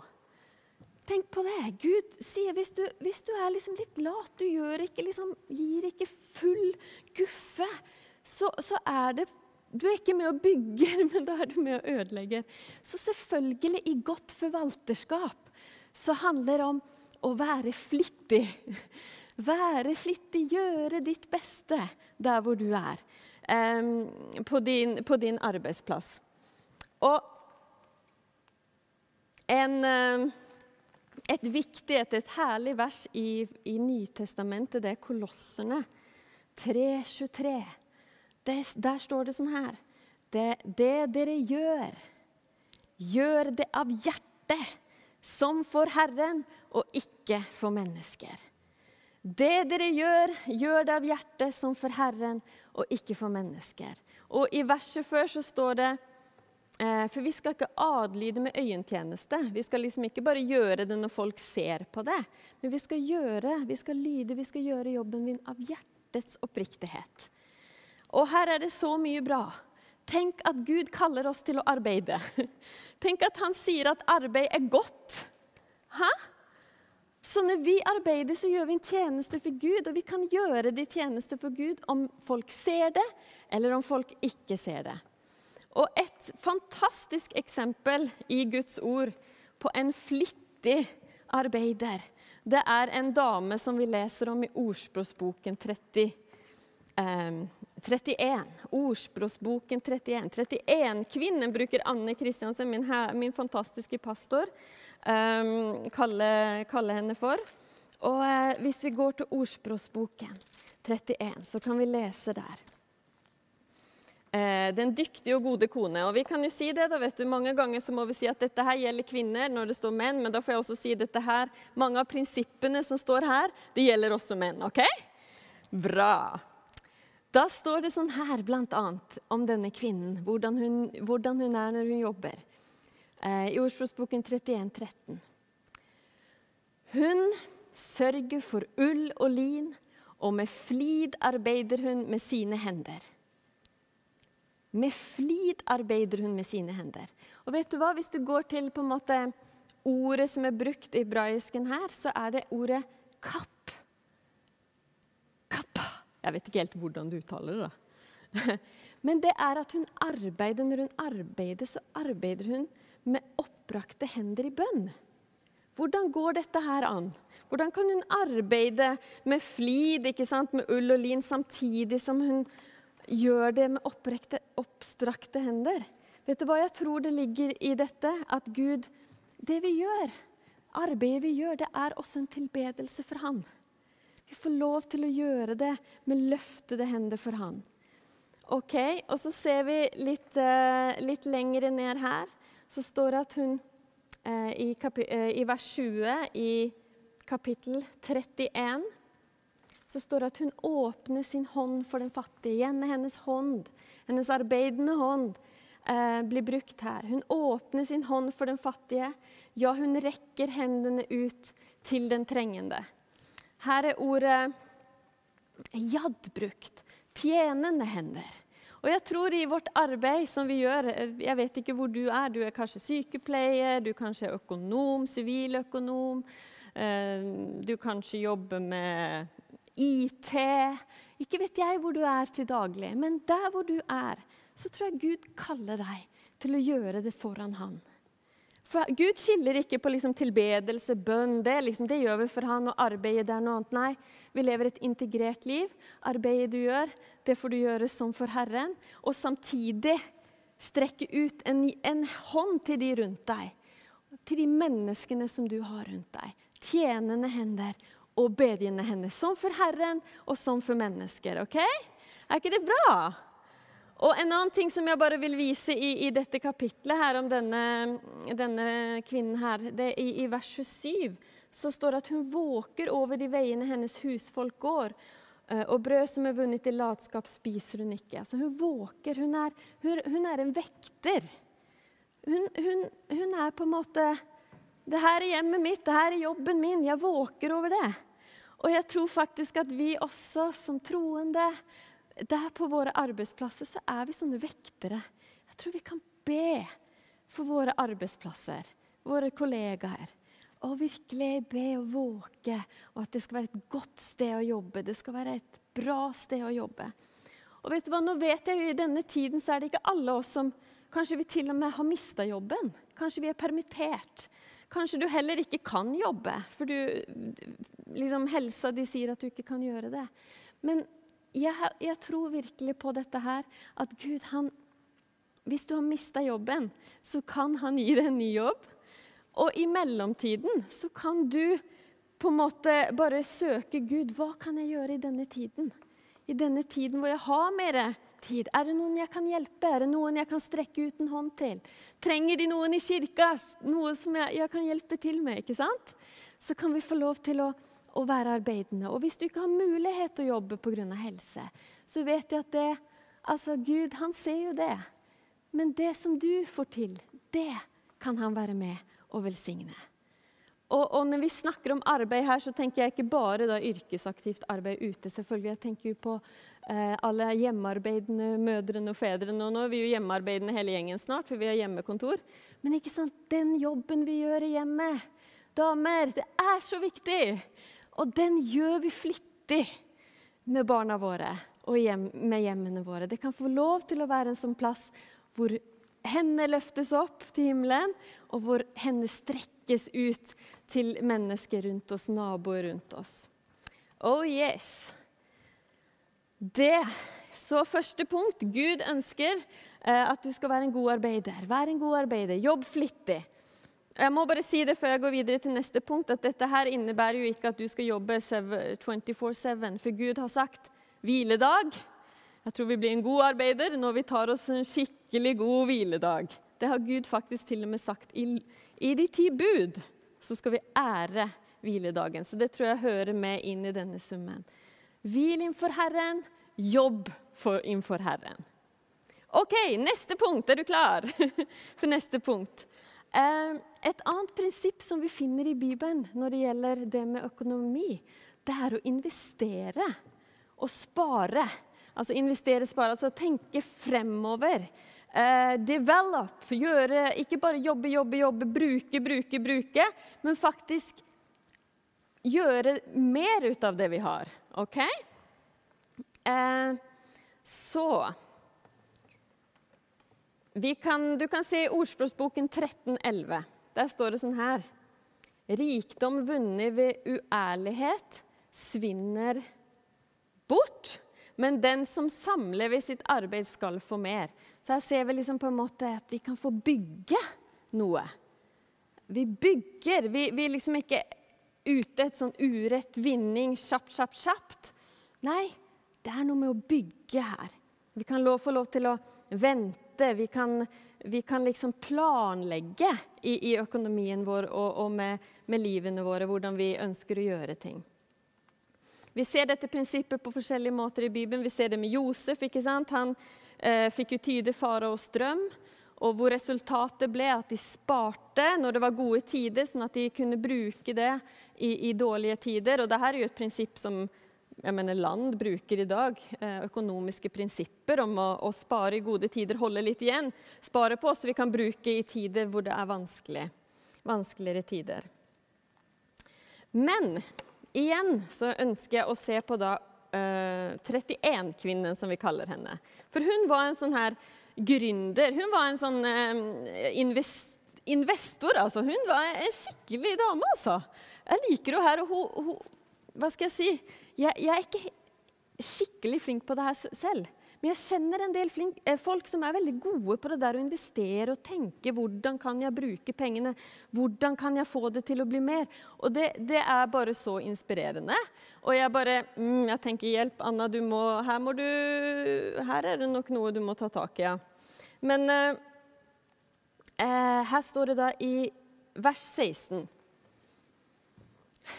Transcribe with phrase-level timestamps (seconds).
[1.05, 1.73] Tenk på det.
[1.83, 6.07] Gud sier hvis du, hvis du er liksom litt lat, du ikke, liksom, gir ikke
[6.07, 6.71] full
[7.17, 7.67] guffe,
[8.23, 9.27] så, så er det
[9.73, 12.43] du er ikke med å bygge, men da er du med å ødelegge.
[12.85, 15.49] Så selvfølgelig, i godt forvalterskap,
[15.93, 16.81] så handler det om
[17.23, 18.45] å være flittig.
[19.33, 21.79] Være flittig, gjøre ditt beste
[22.21, 22.99] der hvor du er.
[23.49, 26.19] Um, på, din, på, din, arbeidsplass.
[27.01, 27.17] Og
[29.49, 30.27] en, um,
[31.33, 33.41] et viktig, et, et, herlig vers i,
[33.73, 35.81] i Nytestamentet, det er Kolosserne
[36.61, 37.55] 3.23.
[38.43, 39.75] Der står det sånn her
[40.33, 41.91] det, det dere gjør,
[42.97, 44.79] gjør det av hjertet
[45.23, 46.41] som for Herren
[46.73, 48.33] og ikke for mennesker.
[49.23, 52.41] Det dere gjør, gjør det av hjertet som for Herren
[52.73, 53.93] og ikke for mennesker.
[54.33, 55.91] Og I verset før så står det
[56.81, 59.39] eh, For vi skal ikke adlyde med øyentjeneste.
[59.53, 62.19] Vi skal liksom ikke bare gjøre det når folk ser på det.
[62.59, 67.29] Men vi skal gjøre, vi skal lyde, vi skal gjøre jobben min av hjertets oppriktighet.
[68.13, 69.45] Og her er det så mye bra.
[70.09, 72.19] Tenk at Gud kaller oss til å arbeide.
[73.03, 75.23] Tenk at han sier at arbeid er godt.
[75.97, 76.11] Hæ?
[77.23, 79.87] Så når vi arbeider, så gjør vi en tjeneste for Gud.
[79.87, 83.05] Og vi kan gjøre de tjeneste for Gud om folk ser det,
[83.49, 84.97] eller om folk ikke ser det.
[85.79, 89.13] Og et fantastisk eksempel i Guds ord
[89.63, 90.83] på en flittig
[91.33, 92.03] arbeider,
[92.43, 96.11] det er en dame som vi leser om i Ordspråksboken 30,
[96.99, 97.37] eh,
[97.83, 98.43] 31.
[98.69, 100.29] Ordspråksboken 31.
[100.33, 101.05] 31.
[101.11, 104.45] Kvinnen bruker Anne Kristiansen, min, min, fantastiske pastor,
[105.05, 107.39] um, kalle, kalle, henne for.
[107.99, 110.37] Og uh, Hvis vi går til Ordspråksboken
[110.87, 112.61] 31, så kan vi lese der.
[114.33, 116.05] Uh, den dyktige og gode kone.
[116.07, 118.31] Og vi kan jo si det da, vet du, Mange ganger så må vi si
[118.31, 120.95] at dette her gjelder kvinner når det står menn, men da får jeg også si
[120.95, 121.51] dette her.
[121.75, 124.63] Mange av prinsippene som står her, det gjelder også menn.
[124.63, 124.81] ok?
[125.73, 126.39] Bra.
[127.33, 128.81] Da står det sånn her bl.a.
[129.33, 132.35] om denne kvinnen, hvordan hun, hvordan hun, er når hun jobber.
[133.25, 135.17] Eh, I Ordspråksboken 31, 13.
[136.93, 137.23] Hun
[137.73, 139.71] sørger for ull og lin,
[140.21, 143.01] og med flid arbeider hun med sine hender.
[144.77, 147.09] Med flid arbeider hun med sine hender.
[147.47, 147.95] Og vet du hva?
[147.97, 149.17] Hvis du går til på en måte
[149.83, 152.83] ordet som er brukt i hebraisken her, så er det ordet
[153.25, 153.73] kapp.
[156.23, 157.69] Jeg vet ikke helt hvordan du uttaler det.
[157.69, 158.57] da.
[159.05, 162.67] Men det er at hun arbeider, når hun arbeider, så arbeider hun
[163.03, 164.87] med oppbrakte hender i bønn.
[165.75, 167.09] Hvordan går dette her an?
[167.49, 168.93] Hvordan kan hun arbeide
[169.29, 170.53] med flid, ikke sant?
[170.53, 172.45] med ull og lin, samtidig som hun
[173.07, 175.83] gjør det med opprekte, oppstrakte hender?
[176.23, 178.13] Vet du hva jeg tror det ligger i dette?
[178.29, 178.87] At Gud
[179.43, 180.11] Det vi gjør,
[180.79, 183.41] arbeidet vi gjør, det er også en tilbedelse for Han.
[184.33, 185.75] Vi får lov til å gjøre det
[186.09, 187.59] med løftede hender for Han.
[188.55, 188.73] Ok,
[189.05, 192.31] Og så ser vi litt, uh, litt lengre ned her,
[192.65, 193.51] så står det at hun
[194.25, 196.53] uh, i, uh, i, vers 20 i
[197.29, 198.87] kapittel 31
[199.85, 202.55] så står det at hun åpner sin hånd for den fattige.
[202.55, 203.69] Igjen hennes hånd,
[204.09, 205.37] hennes arbeidende hånd,
[206.25, 207.05] blir brukt her.
[207.05, 209.13] Hun åpner sin hånd for den fattige.
[209.53, 211.53] Ja, hun rekker hendene ut
[211.85, 212.81] til den trengende.
[213.63, 214.53] Her er ordet
[215.71, 216.83] jad brukt.
[217.13, 218.31] Tjenende hender.
[218.83, 220.89] Og jeg tror i vårt arbeid som vi gjør
[221.21, 222.33] Jeg vet ikke hvor du er.
[222.33, 226.23] Du er kanskje sykepleier, du kanskje er økonom, siviløkonom.
[226.75, 227.23] Eh,
[227.63, 229.31] du kanskje jobber med
[229.79, 230.33] IT.
[231.23, 234.19] Ikke vet jeg hvor du er til daglig, men der hvor du er,
[234.55, 236.03] så tror jeg Gud kaller deg
[236.43, 237.79] til å gjøre det foran Han.
[238.73, 241.41] For Gud skiller ikke på liksom tilbedelse, bønn.
[241.45, 243.75] Det, liksom, det, gjør vi for Han, og arbeidet er noe annet.
[243.75, 243.91] Nei,
[244.33, 245.71] vi lever et integrert liv.
[246.09, 246.93] Arbeidet du gjør,
[247.27, 248.73] det får du gjøre som for Herren.
[249.05, 249.93] Og samtidig
[250.61, 252.01] strekke ut en, en
[252.31, 253.51] hånd til de rundt deg.
[254.25, 256.33] Til de menneskene som du har rundt deg.
[256.63, 257.77] Tjenende hender
[258.17, 259.13] og bedjende hender.
[259.13, 261.43] Som for Herren og som for mennesker.
[261.45, 261.59] ok?
[261.61, 263.13] Er ikke det bra?
[264.03, 267.29] Og En annen ting som jeg bare vil vise i, i dette kapitlet her om
[267.31, 267.63] denne,
[268.35, 268.65] denne
[269.07, 271.15] kvinnen her, det i, i vers 27
[271.53, 274.95] så står det at hun våker over de veiene hennes husfolk går.
[275.47, 278.23] Eh, og brød som er vunnet i latskap, spiser hun ikke.
[278.23, 279.21] Altså hun våker.
[279.21, 279.53] Hun er,
[279.85, 281.29] hun, hun er en vekter.
[282.25, 284.05] Hun, hun, er på en måte
[284.87, 286.83] Det her er hjemmet mitt, det her er jobben min.
[286.87, 287.93] Jeg våker over det.
[288.63, 291.45] Og jeg tror faktisk at vi også som troende
[292.15, 294.99] der på våre arbeidsplasser så er vi sånne vektere.
[295.49, 296.63] Jeg tror vi kan be
[297.33, 298.67] for våre arbeidsplasser,
[299.05, 300.11] våre kollegaer.
[300.63, 302.59] Og virkelig be og våke,
[302.93, 304.85] og at det skal være et godt sted å jobbe.
[304.85, 306.87] Det skal være et bra sted å jobbe.
[307.63, 309.87] Og vet du hva, nå vet jeg jo I denne tiden så er det ikke
[309.91, 310.53] alle oss som
[310.93, 312.67] Kanskje vi til og med har mista jobben.
[312.93, 314.27] Kanskje vi er permittert.
[314.69, 316.75] Kanskje du heller ikke kan jobbe, for du,
[317.97, 320.03] liksom, helsa de sier at du ikke kan gjøre det.
[320.61, 320.83] Men
[321.33, 323.45] jeg, jeg, tror virkelig på dette her,
[323.77, 324.51] at Gud, han
[325.43, 326.69] Hvis du har mista jobben,
[327.03, 328.61] så kan han gi deg en ny jobb.
[329.43, 331.57] Og i mellomtiden så kan du
[332.15, 334.13] på en måte bare søke Gud.
[334.15, 335.73] Hva kan jeg gjøre i denne tiden?
[336.31, 337.79] I denne tiden hvor jeg har mer
[338.23, 338.47] tid.
[338.55, 339.67] Er det noen jeg kan hjelpe?
[339.67, 341.59] Er det noen jeg kan strekke ut en hånd til?
[342.03, 343.33] Trenger de noen i kirka?
[343.67, 345.43] Noe som jeg, jeg kan hjelpe til med?
[345.43, 345.95] ikke sant?
[346.39, 347.51] Så kan vi få lov til å
[347.93, 348.89] å være arbeidende.
[348.89, 350.87] Og hvis du ikke har mulighet til å jobbe pga.
[351.03, 351.45] helse,
[351.87, 352.77] så vet jeg at det,
[353.23, 354.77] altså Gud han ser jo det.
[355.51, 357.53] Men det som du får til, det
[358.01, 358.77] kan han være med
[359.13, 359.75] og velsigne.
[360.73, 364.45] Og, og, når vi snakker om arbeid her, så tenker jeg ikke bare da yrkesaktivt
[364.49, 365.09] arbeid ute.
[365.09, 365.51] selvfølgelig.
[365.51, 369.37] Jeg tenker jo på eh, alle hjemmearbeidende mødrene og fedrene.
[369.45, 372.23] Og nå er vi jo hjemmearbeidende hele gjengen snart, for vi har hjemmekontor.
[372.65, 375.05] Men ikke sant, den jobben vi gjør i hjemmet,
[375.53, 377.21] damer, det er så viktig.
[378.01, 379.63] Og den gjør vi flittig
[380.49, 381.31] med barna våre
[381.69, 383.07] og hjem, med hjemmene våre.
[383.07, 384.89] Det kan få lov til å være en sånn plass
[385.37, 385.53] hvor
[386.03, 387.93] hendene løftes opp til himmelen,
[388.35, 390.33] og hvor hendene strekkes ut
[390.71, 393.13] til mennesker rundt oss, naboer rundt oss.
[394.03, 394.91] Oh yes!
[396.37, 396.83] Det
[397.33, 398.43] Så første punkt.
[398.53, 401.47] Gud ønsker eh, at du skal være en god arbeider.
[401.49, 402.37] Vær en god arbeider.
[402.37, 403.17] Jobb flittig.
[403.93, 406.69] Jeg må bare si det før jeg går videre til neste punkt, at dette her
[406.71, 410.71] innebærer jo ikke at du skal jobbe 24-7, for Gud har sagt
[411.05, 411.75] hviledag.
[412.43, 416.33] Jeg tror vi blir en god arbeider når vi tar oss en skikkelig god hviledag.
[416.59, 418.09] Det har Gud faktisk til og med sagt.
[418.17, 418.25] I,
[418.81, 419.77] i de ti bud
[420.23, 421.27] så skal vi ære
[421.63, 422.25] hviledagen.
[422.25, 424.41] Så det tror jeg hører med inn i denne summen.
[425.05, 426.23] Hvil innfor Herren,
[426.57, 428.41] jobb for innfor Herren.
[429.33, 430.49] OK, neste punkt.
[430.49, 431.05] Er du klar
[431.79, 432.67] for neste punkt?
[433.13, 433.53] Eh,
[433.85, 437.99] et annet prinsipp som vi finner i Bibelen når det gjelder det med økonomi,
[438.43, 439.85] det er å investere
[440.57, 441.45] og spare.
[441.93, 444.65] Altså investere, spare, altså tenke fremover.
[445.13, 449.85] Uh, develop, gjøre, ikke bare jobbe, jobbe, jobbe, bruke, bruke, bruke,
[450.25, 451.03] men faktisk
[452.25, 454.31] gjøre mer ut av det vi har.
[454.57, 454.79] OK?
[456.25, 456.73] Uh,
[457.45, 457.85] så
[460.81, 463.43] kan, du kan se i Ordspråksboken 1311.
[463.73, 464.63] Der står det sånn her.
[465.49, 468.21] Rikdom vunnet ved uærlighet
[468.53, 469.41] svinner
[470.47, 470.99] bort.
[471.35, 474.29] Men den som samler ved sitt arbeid, skal få mer.
[474.61, 477.19] Så her ser vi liksom på en måte at vi kan få bygge
[477.79, 478.03] noe.
[479.09, 480.07] Vi bygger.
[480.13, 481.01] Vi, vi er liksom ikke
[481.65, 484.73] ute et sånn urett vinning, kjapt, kjapt, kjapt.
[485.25, 485.47] Nei,
[486.03, 487.49] det er noe med å bygge her.
[487.93, 488.97] Vi kan få lov til å
[489.29, 489.82] vente.
[490.13, 490.65] Vi kan,
[490.99, 492.91] vi kan liksom planlegge
[493.21, 497.55] i, i, økonomien vår og, og med, med livene våre hvordan vi ønsker å gjøre
[497.55, 497.79] ting.
[499.13, 501.43] Vi ser dette prinsippet på forskjellige måter i Bibelen.
[501.43, 502.41] Vi ser det med Josef.
[502.43, 502.89] ikke sant?
[502.89, 503.13] Han
[503.59, 505.43] eh, fikk jo tyde faraos drøm.
[506.03, 510.09] Og hvor resultatet ble at de sparte når det var gode tider, sånn at de
[510.11, 511.11] kunne bruke det
[511.55, 512.83] i, i dårlige tider.
[512.83, 514.01] Og dette er jo et prinsipp som
[514.61, 516.19] mener, land bruker i dag.
[516.39, 520.31] Eh, økonomiske prinsipper om å, å, spare i gode tider, holde litt igjen.
[520.61, 523.47] Spare på så vi kan bruke i tider hvor det er vanskelig.
[524.03, 525.07] vanskeligere tider.
[526.71, 527.17] Men
[527.73, 532.75] igjen så ønsker jeg å se på da uh, 31-kvinnen, som vi kaller henne.
[533.13, 534.17] For hun var en sånn her
[534.57, 535.33] gründer.
[535.37, 537.53] Hun var en sånn uh, invest
[537.85, 538.83] investor, altså.
[538.83, 540.77] Hun var en skikkelig dame, altså.
[541.27, 542.03] Jeg liker henne her.
[542.03, 542.87] og hun, hun,
[543.19, 543.99] Hva skal jeg si?
[544.19, 547.31] Jeg, jeg er ikke skikkelig flink på det her selv.
[547.63, 550.57] Men jeg kjenner en del flink, eh, folk som er veldig gode på det der
[550.57, 553.53] å investere og tenke hvordan kan jeg bruke pengene,
[553.95, 555.63] hvordan kan jeg få det til å bli mer.
[556.03, 558.17] Og det, det er bare så inspirerende.
[558.65, 561.63] Og jeg bare mm, jeg tenker hjelp, Anna, du må, her, må du,
[562.67, 564.27] her er det nok noe du må ta tak i.
[564.27, 564.35] Ja.
[564.99, 565.55] Men eh,
[566.99, 568.35] eh, her står det da i
[568.99, 569.87] vers 16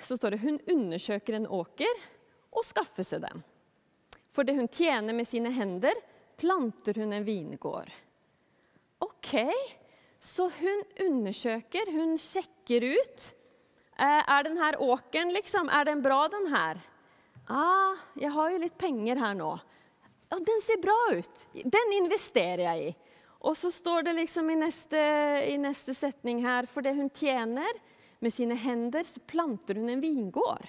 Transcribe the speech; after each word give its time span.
så 0.08 0.16
står 0.16 0.32
det 0.32 0.44
hun 0.46 0.56
undersøker 0.64 1.36
en 1.36 1.46
åker 1.52 2.04
og 2.54 2.66
skaffer 2.66 3.06
seg 3.06 3.24
den. 3.26 3.42
For 4.34 4.46
det 4.46 4.56
hun 4.58 4.70
tjener 4.70 5.14
med 5.14 5.28
sine 5.28 5.52
hender, 5.54 5.98
planter 6.40 6.98
hun 6.98 7.12
en 7.14 7.26
vingård. 7.26 7.90
OK, 9.04 9.36
så 10.20 10.48
hun 10.58 10.82
undersøker, 11.04 11.92
hun 11.92 12.16
sjekker 12.18 12.86
ut. 12.94 13.30
Er 13.94 14.24
er 14.26 14.50
her 14.58 14.80
åkeren, 14.82 15.30
liksom, 15.34 15.68
er 15.68 15.84
den 15.84 16.02
bra, 16.02 16.26
den 16.28 16.48
her? 16.50 16.80
Ah, 17.46 18.00
jeg 18.18 18.32
har 18.32 18.50
jo 18.50 18.58
litt 18.62 18.78
penger 18.78 19.20
her 19.20 19.34
nå. 19.38 19.52
Ja, 20.30 20.38
den 20.38 20.62
ser 20.64 20.80
bra 20.82 20.96
ut. 21.12 21.46
Den 21.52 21.92
investerer 21.98 22.64
jeg 22.64 22.88
i. 22.88 22.94
Og 23.44 23.56
så 23.56 23.70
står 23.70 24.06
det 24.06 24.14
liksom 24.16 24.48
i 24.50 24.56
neste, 24.56 25.00
i 25.52 25.58
neste 25.60 25.92
setning 25.94 26.40
her 26.46 26.64
For 26.64 26.80
det 26.80 26.94
hun 26.96 27.10
tjener 27.12 27.76
med 28.24 28.32
sine 28.32 28.56
hender, 28.56 29.04
så 29.04 29.20
planter 29.20 29.76
hun 29.76 29.92
en 29.92 30.00
vingård. 30.00 30.64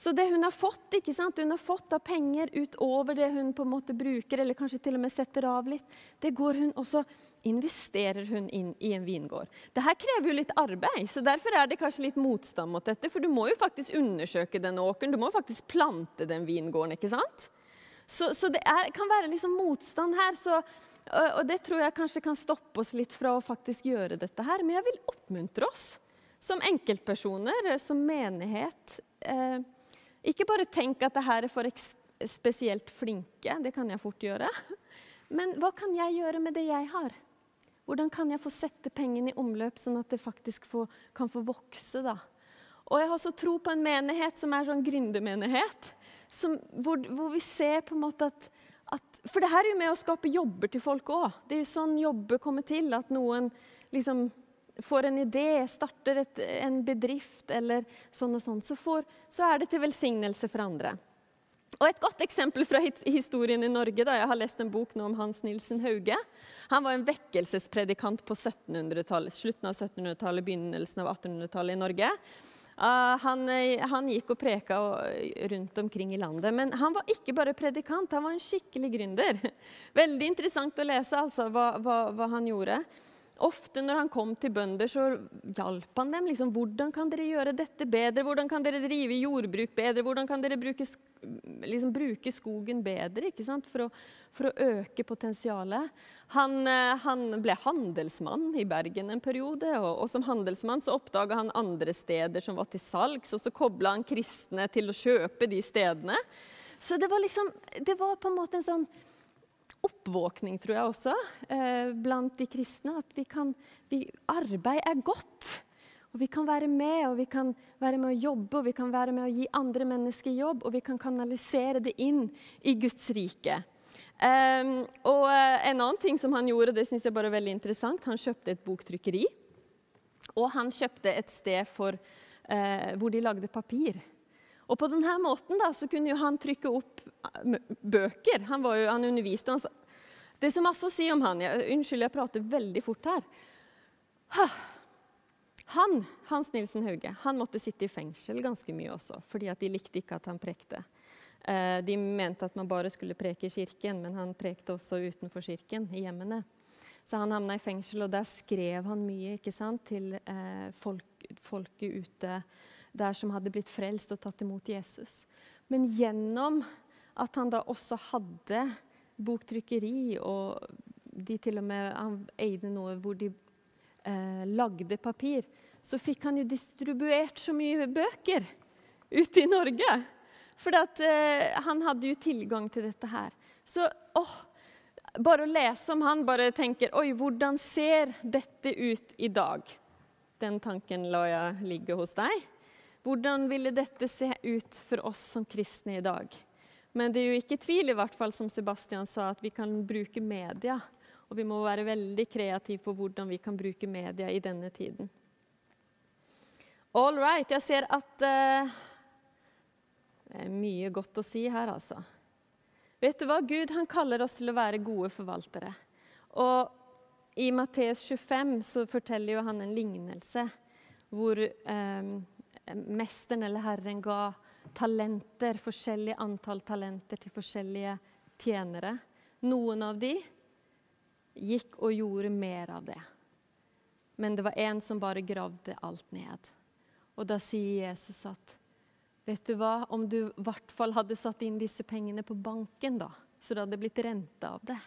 Så 0.00 0.12
det 0.16 0.24
hun 0.30 0.40
har 0.46 0.54
fått 0.54 0.94
ikke 0.96 1.12
sant? 1.12 1.36
Hun 1.36 1.50
har 1.52 1.60
fått 1.60 1.92
av 1.92 2.00
penger 2.00 2.48
utover 2.56 3.18
det 3.18 3.26
hun 3.34 3.50
på 3.52 3.66
en 3.66 3.68
måte 3.68 3.92
bruker, 3.92 4.40
eller 4.40 4.56
kanskje 4.56 4.78
til 4.80 4.94
og 4.96 5.02
med 5.02 5.12
setter 5.12 5.44
av 5.44 5.66
litt, 5.68 5.90
det 6.24 6.30
går 6.38 6.56
hun 6.56 6.70
og 6.72 6.86
så 6.88 7.02
investerer 7.44 8.24
hun 8.30 8.46
inn 8.48 8.70
i 8.80 8.94
en 8.96 9.04
vingård. 9.04 9.50
Dette 9.76 9.92
krever 10.00 10.30
jo 10.30 10.36
litt 10.38 10.54
arbeid, 10.56 11.04
så 11.12 11.20
derfor 11.24 11.52
er 11.52 11.68
det 11.68 11.76
kanskje 11.82 12.06
litt 12.06 12.16
motstand 12.16 12.72
mot 12.72 12.88
dette. 12.88 13.10
For 13.12 13.20
du 13.20 13.28
må 13.28 13.44
jo 13.50 13.58
faktisk 13.60 13.92
undersøke 13.98 14.62
den 14.64 14.80
åkeren, 14.80 15.12
du 15.12 15.20
må 15.20 15.28
jo 15.28 15.34
faktisk 15.34 15.66
plante 15.68 16.24
den 16.28 16.46
vingården. 16.48 16.94
ikke 16.96 17.10
sant? 17.12 17.50
Så, 18.06 18.30
så 18.34 18.48
det 18.48 18.62
er, 18.64 18.88
kan 18.96 19.10
være 19.10 19.28
liksom 19.34 19.52
motstand 19.58 20.16
her. 20.16 20.38
Så, 20.40 20.62
og 21.12 21.42
det 21.48 21.58
tror 21.66 21.82
jeg 21.84 21.96
kanskje 21.98 22.22
kan 22.24 22.38
stoppe 22.40 22.80
oss 22.80 22.94
litt 22.96 23.12
fra 23.12 23.34
å 23.36 23.44
faktisk 23.44 23.84
gjøre 23.92 24.16
dette 24.24 24.48
her. 24.48 24.64
Men 24.64 24.78
jeg 24.78 24.86
vil 24.88 25.02
oppmuntre 25.12 25.68
oss 25.68 25.84
som 26.40 26.64
enkeltpersoner, 26.70 27.74
som 27.84 28.00
menighet. 28.00 28.96
Eh, 29.20 29.60
ikke 30.26 30.46
bare 30.48 30.68
tenk 30.68 31.02
at 31.06 31.16
det 31.16 31.24
her 31.24 31.46
er 31.46 31.52
for 31.52 31.68
spesielt 32.28 32.90
flinke, 32.92 33.56
det 33.64 33.72
kan 33.72 33.88
jeg 33.88 34.02
fort 34.02 34.20
gjøre. 34.20 34.48
Men 35.36 35.54
hva 35.62 35.70
kan 35.76 35.94
jeg 35.96 36.18
gjøre 36.18 36.42
med 36.42 36.56
det 36.58 36.66
jeg 36.68 36.88
har? 36.92 37.14
Hvordan 37.88 38.10
kan 38.12 38.30
jeg 38.30 38.42
få 38.42 38.52
sette 38.54 38.90
pengene 38.94 39.32
i 39.32 39.38
omløp, 39.40 39.78
sånn 39.80 39.98
at 39.98 40.12
det 40.12 40.20
faktisk 40.22 40.66
får, 40.68 40.90
kan 41.16 41.30
få 41.30 41.42
vokse? 41.46 42.02
da? 42.04 42.18
Og 42.90 43.00
jeg 43.00 43.10
har 43.10 43.22
så 43.22 43.32
tro 43.34 43.56
på 43.62 43.72
en 43.72 43.82
menighet 43.82 44.38
som 44.38 44.52
er 44.54 44.66
sånn 44.68 44.84
gründermenighet. 44.86 45.92
Hvor, 46.30 47.00
hvor, 47.06 47.30
vi 47.32 47.42
ser 47.42 47.82
på 47.86 47.96
en 47.96 48.04
måte 48.04 48.28
at, 48.30 48.50
at 48.94 49.20
For 49.24 49.42
det 49.42 49.50
her 49.50 49.64
er 49.64 49.72
jo 49.72 49.80
med 49.80 49.92
å 49.92 49.98
skape 49.98 50.30
jobber 50.30 50.70
til 50.70 50.82
folk 50.82 51.10
òg. 51.14 51.40
Det 51.46 51.56
er 51.56 51.64
jo 51.64 51.70
sånn 51.70 51.96
jobber 51.98 52.42
kommer 52.42 52.66
til. 52.66 52.90
At 52.94 53.10
noen 53.14 53.48
liksom 53.94 54.28
får 54.78 55.08
en 55.08 55.18
idé, 55.18 55.66
starter 55.68 56.22
et, 56.22 56.42
en 56.60 56.80
bedrift 56.84 57.50
eller 57.50 57.84
sånn 58.12 58.34
og 58.36 58.42
sånn, 58.44 58.60
så, 58.64 58.76
får, 58.76 59.06
så, 59.30 59.46
er 59.48 59.62
det 59.62 59.70
til 59.72 59.82
velsignelse 59.82 60.50
for 60.50 60.64
andre. 60.64 60.96
Og 61.80 61.86
Et 61.88 62.02
godt 62.02 62.20
eksempel 62.20 62.66
fra 62.68 62.82
historien 63.06 63.62
i 63.64 63.70
Norge 63.70 64.04
da, 64.04 64.18
Jeg 64.18 64.28
har 64.28 64.36
lest 64.36 64.60
en 64.60 64.70
bok 64.72 64.92
nå 64.98 65.06
om 65.06 65.16
Hans 65.16 65.40
Nilsen 65.46 65.80
Hauge. 65.80 66.16
Han 66.68 66.84
var 66.84 66.96
en 66.96 67.06
vekkelsespredikant 67.06 68.24
på 68.26 68.36
1700-tallet, 68.36 69.32
slutten 69.32 69.70
av 69.70 69.78
1700-tallet, 69.78 70.44
begynnelsen 70.44 71.00
av 71.04 71.14
1800-tallet 71.14 71.78
i 71.78 71.80
Norge. 71.80 72.10
Uh, 72.80 73.16
han, 73.20 73.44
han, 73.92 74.06
gikk 74.08 74.30
og 74.32 74.38
preka 74.40 74.76
rundt 75.52 75.78
omkring 75.82 76.14
i 76.14 76.20
landet. 76.20 76.52
Men 76.56 76.72
han 76.80 76.94
var 76.96 77.08
ikke 77.12 77.34
bare 77.36 77.56
predikant, 77.56 78.12
han 78.12 78.24
var 78.24 78.36
en 78.36 78.40
skikkelig 78.40 78.90
gründer. 78.94 79.40
Veldig 80.00 80.30
interessant 80.32 80.80
å 80.80 80.86
lese 80.88 81.16
altså, 81.16 81.48
hva, 81.52 81.74
hva, 81.80 81.98
hva 82.16 82.28
han 82.36 82.48
gjorde. 82.48 82.80
Ofte 83.40 83.80
når 83.80 83.96
han 84.02 84.08
kom 84.12 84.34
til 84.36 84.52
bønder, 84.52 84.90
så 84.90 85.04
hjalp 85.56 85.96
han 85.96 86.10
dem. 86.12 86.26
Liksom, 86.28 86.50
hvordan 86.52 86.90
kan 86.92 87.08
dere 87.08 87.24
gjøre 87.24 87.54
dette 87.56 87.86
bedre? 87.88 88.24
Hvordan 88.26 88.50
kan 88.50 88.64
dere 88.66 88.82
drive 88.84 89.16
jordbruk 89.16 89.72
bedre? 89.78 90.04
Hvordan 90.04 90.28
kan 90.28 90.44
dere 90.44 90.58
bruke, 90.60 90.84
liksom, 91.64 91.94
bruke 91.94 92.34
skogen 92.36 92.82
bedre 92.84 93.32
for 93.64 93.86
å, 93.86 93.88
for, 94.36 94.50
å, 94.50 94.68
øke 94.82 95.06
potensialet? 95.08 95.88
Han, 96.36 96.60
eh, 96.68 96.94
han, 97.00 97.26
ble 97.40 97.56
handelsmann 97.64 98.50
i 98.60 98.68
Bergen 98.68 99.08
en 99.08 99.24
periode. 99.24 99.72
Og, 99.80 100.04
og 100.04 100.12
som 100.12 100.26
handelsmann 100.28 100.84
så 100.84 101.00
oppdaga 101.00 101.40
han 101.40 101.54
andre 101.56 101.96
steder 101.96 102.44
som 102.44 102.60
var 102.60 102.68
til 102.68 102.84
salgs, 102.84 103.32
og 103.32 103.40
så 103.40 103.50
kobla 103.50 103.96
han 103.96 104.04
kristne 104.04 104.68
til 104.68 104.92
å 104.92 104.96
kjøpe 104.96 105.48
de 105.48 105.64
stedene. 105.64 106.20
Så 106.80 107.00
det 107.00 107.08
var, 107.08 107.24
liksom, 107.24 107.48
det 107.80 107.96
var 107.96 108.20
på 108.20 108.28
en 108.28 108.36
måte 108.36 108.60
en 108.60 108.68
sånn 108.68 108.90
oppvåkning, 109.86 110.58
tror 110.60 110.76
jeg 110.76 110.90
også, 110.90 111.16
eh, 111.48 111.92
blant 111.96 112.36
de 112.38 112.46
kristne. 112.50 112.98
At 112.98 113.16
vi 113.16 113.24
kan, 113.24 113.54
vi, 113.88 114.04
arbeid 114.28 114.82
er 114.84 115.02
godt. 115.02 115.62
Og 116.12 116.20
vi 116.20 116.26
kan 116.26 116.46
være 116.46 116.66
med, 116.68 117.06
og 117.08 117.16
vi 117.20 117.26
kan 117.30 117.52
være 117.78 117.98
med 117.98 118.10
å 118.10 118.20
jobbe, 118.20 118.58
og 118.58 118.64
vi 118.66 118.72
kan 118.74 118.90
være 118.90 119.12
med 119.14 119.24
å 119.24 119.30
gi 119.30 119.46
andre 119.54 119.86
mennesker 119.86 120.34
jobb, 120.34 120.64
og 120.66 120.72
vi 120.74 120.80
kan 120.82 120.98
kanalisere 120.98 121.82
det 121.84 121.94
inn 122.02 122.24
i 122.66 122.74
Guds 122.74 123.10
rike. 123.14 123.60
Um, 124.20 124.82
og 125.08 125.22
uh, 125.30 125.56
En 125.64 125.78
annen 125.80 125.98
ting 126.02 126.18
som 126.18 126.34
han 126.36 126.48
gjorde, 126.50 126.74
det 126.76 126.86
synes 126.88 127.06
jeg 127.06 127.14
bare 127.14 127.30
er 127.30 127.38
veldig 127.38 127.54
interessant, 127.54 128.04
han 128.04 128.18
kjøpte 128.18 128.52
et 128.52 128.64
boktrykkeri. 128.66 129.22
Og 130.34 130.50
han 130.54 130.70
kjøpte 130.74 131.14
et 131.14 131.30
sted 131.30 131.70
for, 131.70 131.94
uh, 131.94 132.90
hvor 132.98 133.14
de 133.14 133.22
lagde 133.22 133.48
papir. 133.48 134.02
Og 134.70 134.78
på 134.78 134.88
denne 134.90 135.16
måten 135.22 135.58
da, 135.58 135.72
så 135.74 135.88
kunne 135.90 136.14
han 136.16 136.38
trykke 136.38 136.70
opp 136.70 137.02
eh, 137.02 137.56
bøker. 137.82 138.44
Han, 138.50 138.66
jo, 138.66 138.88
han 138.90 139.06
underviste. 139.08 139.56
Han, 139.56 139.80
det 140.38 140.50
er 140.50 140.56
så 140.56 140.64
masse 140.64 140.86
å 140.86 140.92
si 140.92 141.10
om 141.12 141.22
han. 141.26 141.42
Jeg, 141.42 141.66
unnskyld, 141.74 142.06
jeg 142.06 142.14
prater 142.14 142.44
veldig 142.52 142.82
fort 142.86 143.10
her. 143.10 143.24
Han, 145.74 146.00
Hans 146.30 146.52
Nilsen 146.54 146.86
Hauge 146.86 147.12
han 147.22 147.38
måtte 147.38 147.60
sitte 147.62 147.86
i 147.86 147.90
fengsel 147.90 148.40
ganske 148.42 148.74
mye 148.74 148.94
også, 148.94 149.20
fordi 149.30 149.50
de 149.58 149.68
likte 149.74 150.00
ikke 150.00 150.16
at 150.18 150.30
han 150.30 150.38
prekte. 150.42 150.80
Eh, 151.44 151.78
de 151.84 151.96
mente 151.98 152.46
at 152.46 152.56
man 152.58 152.68
bare 152.70 152.90
skulle 152.90 153.18
preke 153.18 153.46
i 153.46 153.52
kirken, 153.52 154.00
men 154.04 154.16
han 154.18 154.34
prekte 154.38 154.74
også 154.76 154.98
utenfor 155.02 155.44
kirken, 155.44 155.88
i 155.94 156.04
hjemmene. 156.06 156.42
Så 157.04 157.18
han 157.18 157.32
havna 157.34 157.56
i 157.56 157.62
fengsel, 157.62 158.04
og 158.06 158.10
der 158.12 158.26
skrev 158.28 158.86
han 158.86 159.06
mye 159.06 159.52
sant, 159.54 159.86
til 159.90 160.14
eh, 160.20 160.68
folk 160.78 161.06
folket 161.40 162.04
ute 162.04 162.40
der 162.92 163.16
som 163.16 163.32
hadde 163.34 163.52
blitt 163.52 163.70
frelst 163.70 164.12
og 164.14 164.20
tatt 164.22 164.42
imot 164.44 164.68
Jesus. 164.68 165.24
Men 165.70 165.86
gjennom 165.86 166.60
at 167.20 167.36
han 167.38 167.50
da 167.52 167.62
også 167.68 167.98
hadde 168.10 168.64
boktrykkeri, 169.20 170.18
og 170.18 170.64
de 171.04 171.36
til 171.42 171.60
og 171.60 171.66
med 171.66 171.90
han 171.94 172.20
eide 172.40 172.70
noe 172.72 172.96
hvor 173.00 173.18
de 173.18 173.28
eh, 173.30 174.44
lagde 174.48 174.96
papir, 175.02 175.46
så 175.82 175.98
fikk 176.00 176.26
han 176.28 176.40
jo 176.40 176.48
distribuert 176.48 177.40
så 177.40 177.54
mye 177.56 177.88
bøker 177.88 178.44
ute 179.10 179.42
i 179.42 179.48
Norge. 179.48 179.90
For 180.60 180.76
eh, 180.76 181.50
han 181.64 181.82
hadde 181.86 182.10
jo 182.10 182.20
tilgang 182.20 182.68
til 182.72 182.88
dette 182.88 183.08
her. 183.10 183.32
Så 183.64 183.86
åh, 184.18 184.34
bare 185.18 185.46
å 185.46 185.50
lese 185.50 185.94
om 185.94 186.04
han, 186.06 186.24
bare 186.26 186.50
tenker 186.54 186.94
Oi, 186.98 187.10
hvordan 187.16 187.58
ser 187.60 188.12
dette 188.22 188.74
ut 188.74 189.14
i 189.18 189.30
dag? 189.32 189.64
Den 190.40 190.60
tanken 190.62 191.08
la 191.12 191.26
jeg 191.28 191.68
ligge 191.68 191.96
hos 191.98 192.14
deg. 192.16 192.48
Hvordan 193.02 193.48
ville 193.48 193.72
dette 193.72 194.08
se 194.08 194.28
ut 194.42 194.80
for 194.88 195.06
oss 195.08 195.20
som 195.32 195.44
kristne 195.44 195.96
i 195.96 196.04
dag? 196.04 196.34
Men 196.92 197.12
det 197.12 197.22
er 197.22 197.30
jo 197.30 197.38
ikke 197.40 197.60
tvil, 197.62 197.92
i 197.92 197.96
hvert 197.96 198.16
fall 198.18 198.32
som 198.34 198.50
Sebastian 198.50 199.06
sa, 199.08 199.30
at 199.30 199.40
vi 199.40 199.52
kan 199.54 199.72
bruke 199.86 200.20
media. 200.20 200.76
Og 201.30 201.38
vi 201.38 201.46
må 201.46 201.60
være 201.62 201.86
veldig 201.86 202.26
kreative 202.28 202.82
på 202.82 202.94
hvordan 202.98 203.30
vi 203.30 203.38
kan 203.38 203.56
bruke 203.56 203.86
media 203.88 204.28
i 204.28 204.42
denne 204.42 204.68
tiden. 204.74 205.08
All 206.98 207.20
right. 207.22 207.46
Jeg 207.46 207.62
ser 207.62 207.86
at 207.86 208.24
uh, 208.26 208.72
Det 210.26 210.42
er 210.42 210.50
mye 210.50 210.90
godt 210.90 211.22
å 211.22 211.24
si 211.26 211.44
her, 211.50 211.70
altså. 211.70 212.00
Vet 213.00 213.22
du 213.22 213.28
hva? 213.30 213.38
Gud 213.40 213.70
han 213.72 213.88
kaller 213.88 214.20
oss 214.26 214.36
til 214.40 214.50
å 214.50 214.56
være 214.58 214.82
gode 214.82 215.08
forvaltere. 215.14 215.70
Og 216.42 217.38
i 217.40 217.48
Matteus 217.54 218.02
25 218.10 218.58
så 218.66 218.84
forteller 218.90 219.38
jo 219.38 219.46
han 219.46 219.62
en 219.62 219.72
lignelse 219.74 220.44
hvor 221.14 221.38
um, 221.40 222.10
mesteren 222.74 223.42
eller 223.42 223.60
Herren 223.64 224.00
ga 224.02 224.32
talenter, 224.76 225.58
forskjellig 225.58 226.14
antall 226.18 226.60
talenter 226.60 227.20
til 227.20 227.32
forskjellige 227.34 227.96
tjenere. 228.40 228.96
Noen 229.40 229.82
av 229.82 229.98
de 229.98 230.14
gikk 231.34 231.78
og 231.80 231.94
gjorde 231.94 232.30
mer 232.30 232.70
av 232.76 232.84
det. 232.84 233.00
Men 234.20 234.36
det 234.36 234.44
var 234.44 234.58
en 234.58 234.80
som 234.84 235.00
bare 235.00 235.24
gravde 235.24 235.76
alt 235.80 236.06
ned. 236.12 236.50
Og 237.16 237.26
da 237.28 237.38
sier 237.40 237.86
Jesus 237.88 238.20
at 238.28 238.56
vet 239.24 239.42
du 239.46 239.54
hva, 239.56 239.86
om 239.88 240.06
du 240.08 240.18
i 240.26 240.42
hvert 240.44 240.72
fall 240.74 240.92
hadde 240.96 241.16
satt 241.16 241.42
inn 241.46 241.58
disse 241.60 241.84
pengene 241.86 242.24
på 242.26 242.34
banken, 242.34 242.98
da, 243.00 243.10
så 243.40 243.54
det 243.54 243.64
hadde 243.64 243.78
blitt 243.80 244.00
rente 244.04 244.48
av 244.48 244.60
det. 244.66 244.78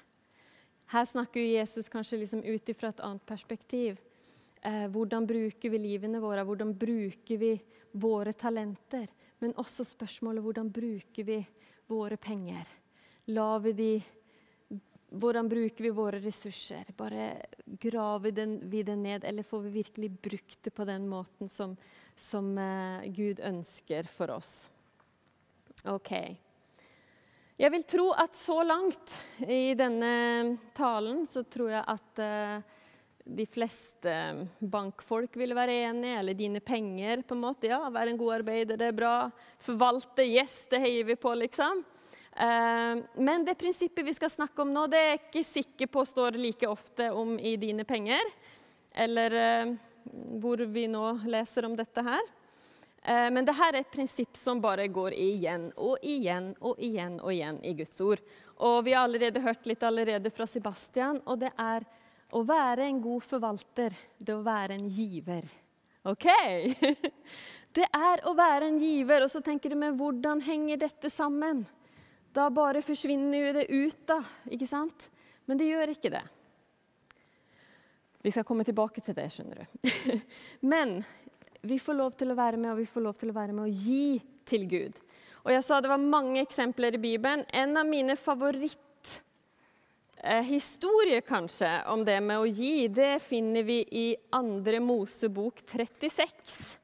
Her 0.93 1.05
snakker 1.05 1.41
Jesus 1.41 1.89
kanskje 1.89 2.19
liksom 2.21 2.43
ut 2.43 2.69
ifra 2.69 2.91
et 2.91 3.01
annet 3.01 3.25
perspektiv. 3.25 4.01
Eh, 4.65 4.87
hvordan 4.87 5.27
bruker 5.27 5.69
vi 5.69 5.79
livene 5.79 6.21
våre? 6.23 6.45
Hvordan 6.47 6.71
bruker 6.79 7.37
vi 7.37 7.51
våre 7.91 8.31
talenter? 8.33 9.09
Men 9.43 9.55
også 9.59 9.83
spørsmålet 9.83 10.43
hvordan 10.43 10.69
bruker 10.71 11.27
vi 11.27 11.41
våre 11.91 12.15
penger? 12.17 12.69
Lar 13.35 13.59
vi 13.59 13.73
de 13.75 13.93
hvordan 15.13 15.49
bruker 15.49 15.83
vi 15.83 15.89
våre 15.93 16.21
ressurser? 16.23 16.87
Bare 16.97 17.41
Graver 17.65 18.31
den, 18.31 18.55
vi 18.69 18.83
det 18.83 18.95
ned, 18.95 19.23
eller 19.23 19.43
får 19.43 19.61
vi 19.61 19.69
virkelig 19.69 20.09
brukt 20.11 20.63
det 20.63 20.71
på 20.73 20.85
den 20.85 21.09
måten 21.09 21.49
som, 21.49 21.75
som 22.15 22.55
uh, 22.57 23.03
Gud 23.05 23.43
ønsker 23.43 24.07
for 24.09 24.31
oss? 24.33 24.69
OK. 25.85 26.13
Jeg 27.59 27.71
vil 27.75 27.83
tro 27.83 28.07
at 28.17 28.39
så 28.39 28.57
langt 28.63 29.13
i 29.45 29.75
denne 29.77 30.57
talen 30.73 31.27
så 31.29 31.43
tror 31.45 31.75
jeg 31.75 31.83
at 31.93 32.23
uh, 32.23 32.79
de 33.23 33.45
fleste 33.47 34.13
bankfolk 34.59 35.37
vil 35.39 35.55
være 35.55 35.77
enige, 35.87 36.19
eller 36.19 36.33
dine 36.33 36.59
penger. 36.59 37.21
på 37.21 37.35
en 37.35 37.41
måte, 37.41 37.67
Ja, 37.67 37.89
være 37.89 38.09
en 38.09 38.17
god 38.17 38.33
arbeider, 38.33 38.77
det 38.77 38.87
er 38.87 38.91
bra. 38.91 39.31
Forvalte, 39.59 40.23
yes, 40.23 40.65
det 40.69 40.79
heier 40.79 41.03
vi 41.05 41.15
på, 41.15 41.33
liksom. 41.33 41.85
Eh, 42.35 42.95
men 43.15 43.45
det 43.45 43.55
prinsippet 43.55 44.05
vi 44.05 44.13
skal 44.13 44.29
snakke 44.29 44.61
om 44.61 44.73
nå, 44.73 44.87
det 44.87 44.97
er 44.97 45.09
jeg 45.09 45.21
ikke 45.21 45.43
sikker 45.43 45.87
på 45.87 46.05
står 46.05 46.31
like 46.31 46.67
ofte 46.67 47.11
om 47.11 47.37
i 47.39 47.55
dine 47.55 47.83
penger, 47.83 48.21
eller 48.93 49.31
eh, 49.31 49.73
hvor 50.41 50.57
vi 50.57 50.87
nå 50.87 51.19
leser 51.25 51.65
om 51.65 51.75
dette 51.75 52.01
her. 52.01 52.21
Eh, 53.03 53.29
men 53.31 53.45
dette 53.45 53.69
er 53.69 53.79
et 53.79 53.91
prinsipp 53.91 54.35
som 54.35 54.61
bare 54.61 54.87
går 54.87 55.13
igjen 55.13 55.69
og 55.77 55.97
igjen 56.01 56.55
og 56.59 56.79
igjen 56.79 57.19
og 57.21 57.33
igjen 57.33 57.59
i 57.63 57.73
Guds 57.77 58.01
ord. 58.01 58.23
Og 58.57 58.83
vi 58.83 58.93
har 58.93 59.05
allerede 59.05 59.43
hørt 59.43 59.65
litt 59.69 59.83
allerede 59.83 60.31
fra 60.33 60.47
Sebastian, 60.47 61.21
og 61.25 61.39
det 61.39 61.53
er 61.59 61.85
å 62.33 62.41
være 62.47 62.87
en 62.89 63.01
god 63.03 63.23
forvalter, 63.25 63.95
det 64.17 64.33
er 64.33 64.39
å 64.39 64.45
være 64.45 64.77
en 64.79 64.89
giver. 64.89 65.47
OK? 66.09 66.27
Det 67.73 67.87
er 67.89 68.19
å 68.29 68.35
være 68.37 68.67
en 68.69 68.75
giver. 68.77 69.23
Og 69.25 69.31
så 69.33 69.39
tenker 69.41 69.71
du, 69.73 69.77
men 69.81 69.95
hvordan 69.97 70.43
henger 70.45 70.77
dette 70.83 71.09
sammen? 71.09 71.63
Da 72.29 72.45
bare 72.53 72.83
forsvinner 72.85 73.47
jo 73.47 73.53
det 73.55 73.63
ut, 73.71 74.03
da. 74.05 74.19
Ikke 74.53 74.67
sant? 74.69 75.07
Men 75.49 75.57
det 75.57 75.71
gjør 75.71 75.93
ikke 75.95 76.11
det. 76.13 76.21
Vi 78.21 78.31
skal 78.31 78.45
komme 78.45 78.61
tilbake 78.67 79.01
til 79.01 79.17
det, 79.17 79.25
skjønner 79.33 79.63
du. 79.63 79.89
Men 80.73 80.99
vi 81.65 81.79
får 81.81 81.97
lov 81.97 82.13
til 82.19 82.29
å 82.29 82.37
være 82.37 82.61
med, 82.61 82.71
og 82.75 82.83
vi 82.83 82.87
får 82.93 83.07
lov 83.07 83.17
til 83.17 83.33
å 83.33 83.35
være 83.35 83.57
med 83.57 83.65
å 83.65 83.73
gi 83.73 84.21
til 84.47 84.69
Gud. 84.69 85.01
Og 85.43 85.51
jeg 85.51 85.65
sa 85.65 85.81
det 85.81 85.91
var 85.91 85.99
mange 85.99 86.45
eksempler 86.45 86.95
i 86.95 87.01
Bibelen. 87.03 87.43
En 87.49 87.73
av 87.81 87.89
mine 87.89 88.15
favoritter 88.19 88.92
historie 90.23 91.21
kanskje 91.21 91.69
om 91.91 92.05
det 92.07 92.19
med 92.23 92.39
å 92.39 92.47
gi, 92.47 92.87
det 92.87 93.17
finner 93.23 93.65
vi 93.67 93.81
i 93.91 94.05
andre 94.31 94.79
Mosebok 94.79 95.59
36. 95.67 96.79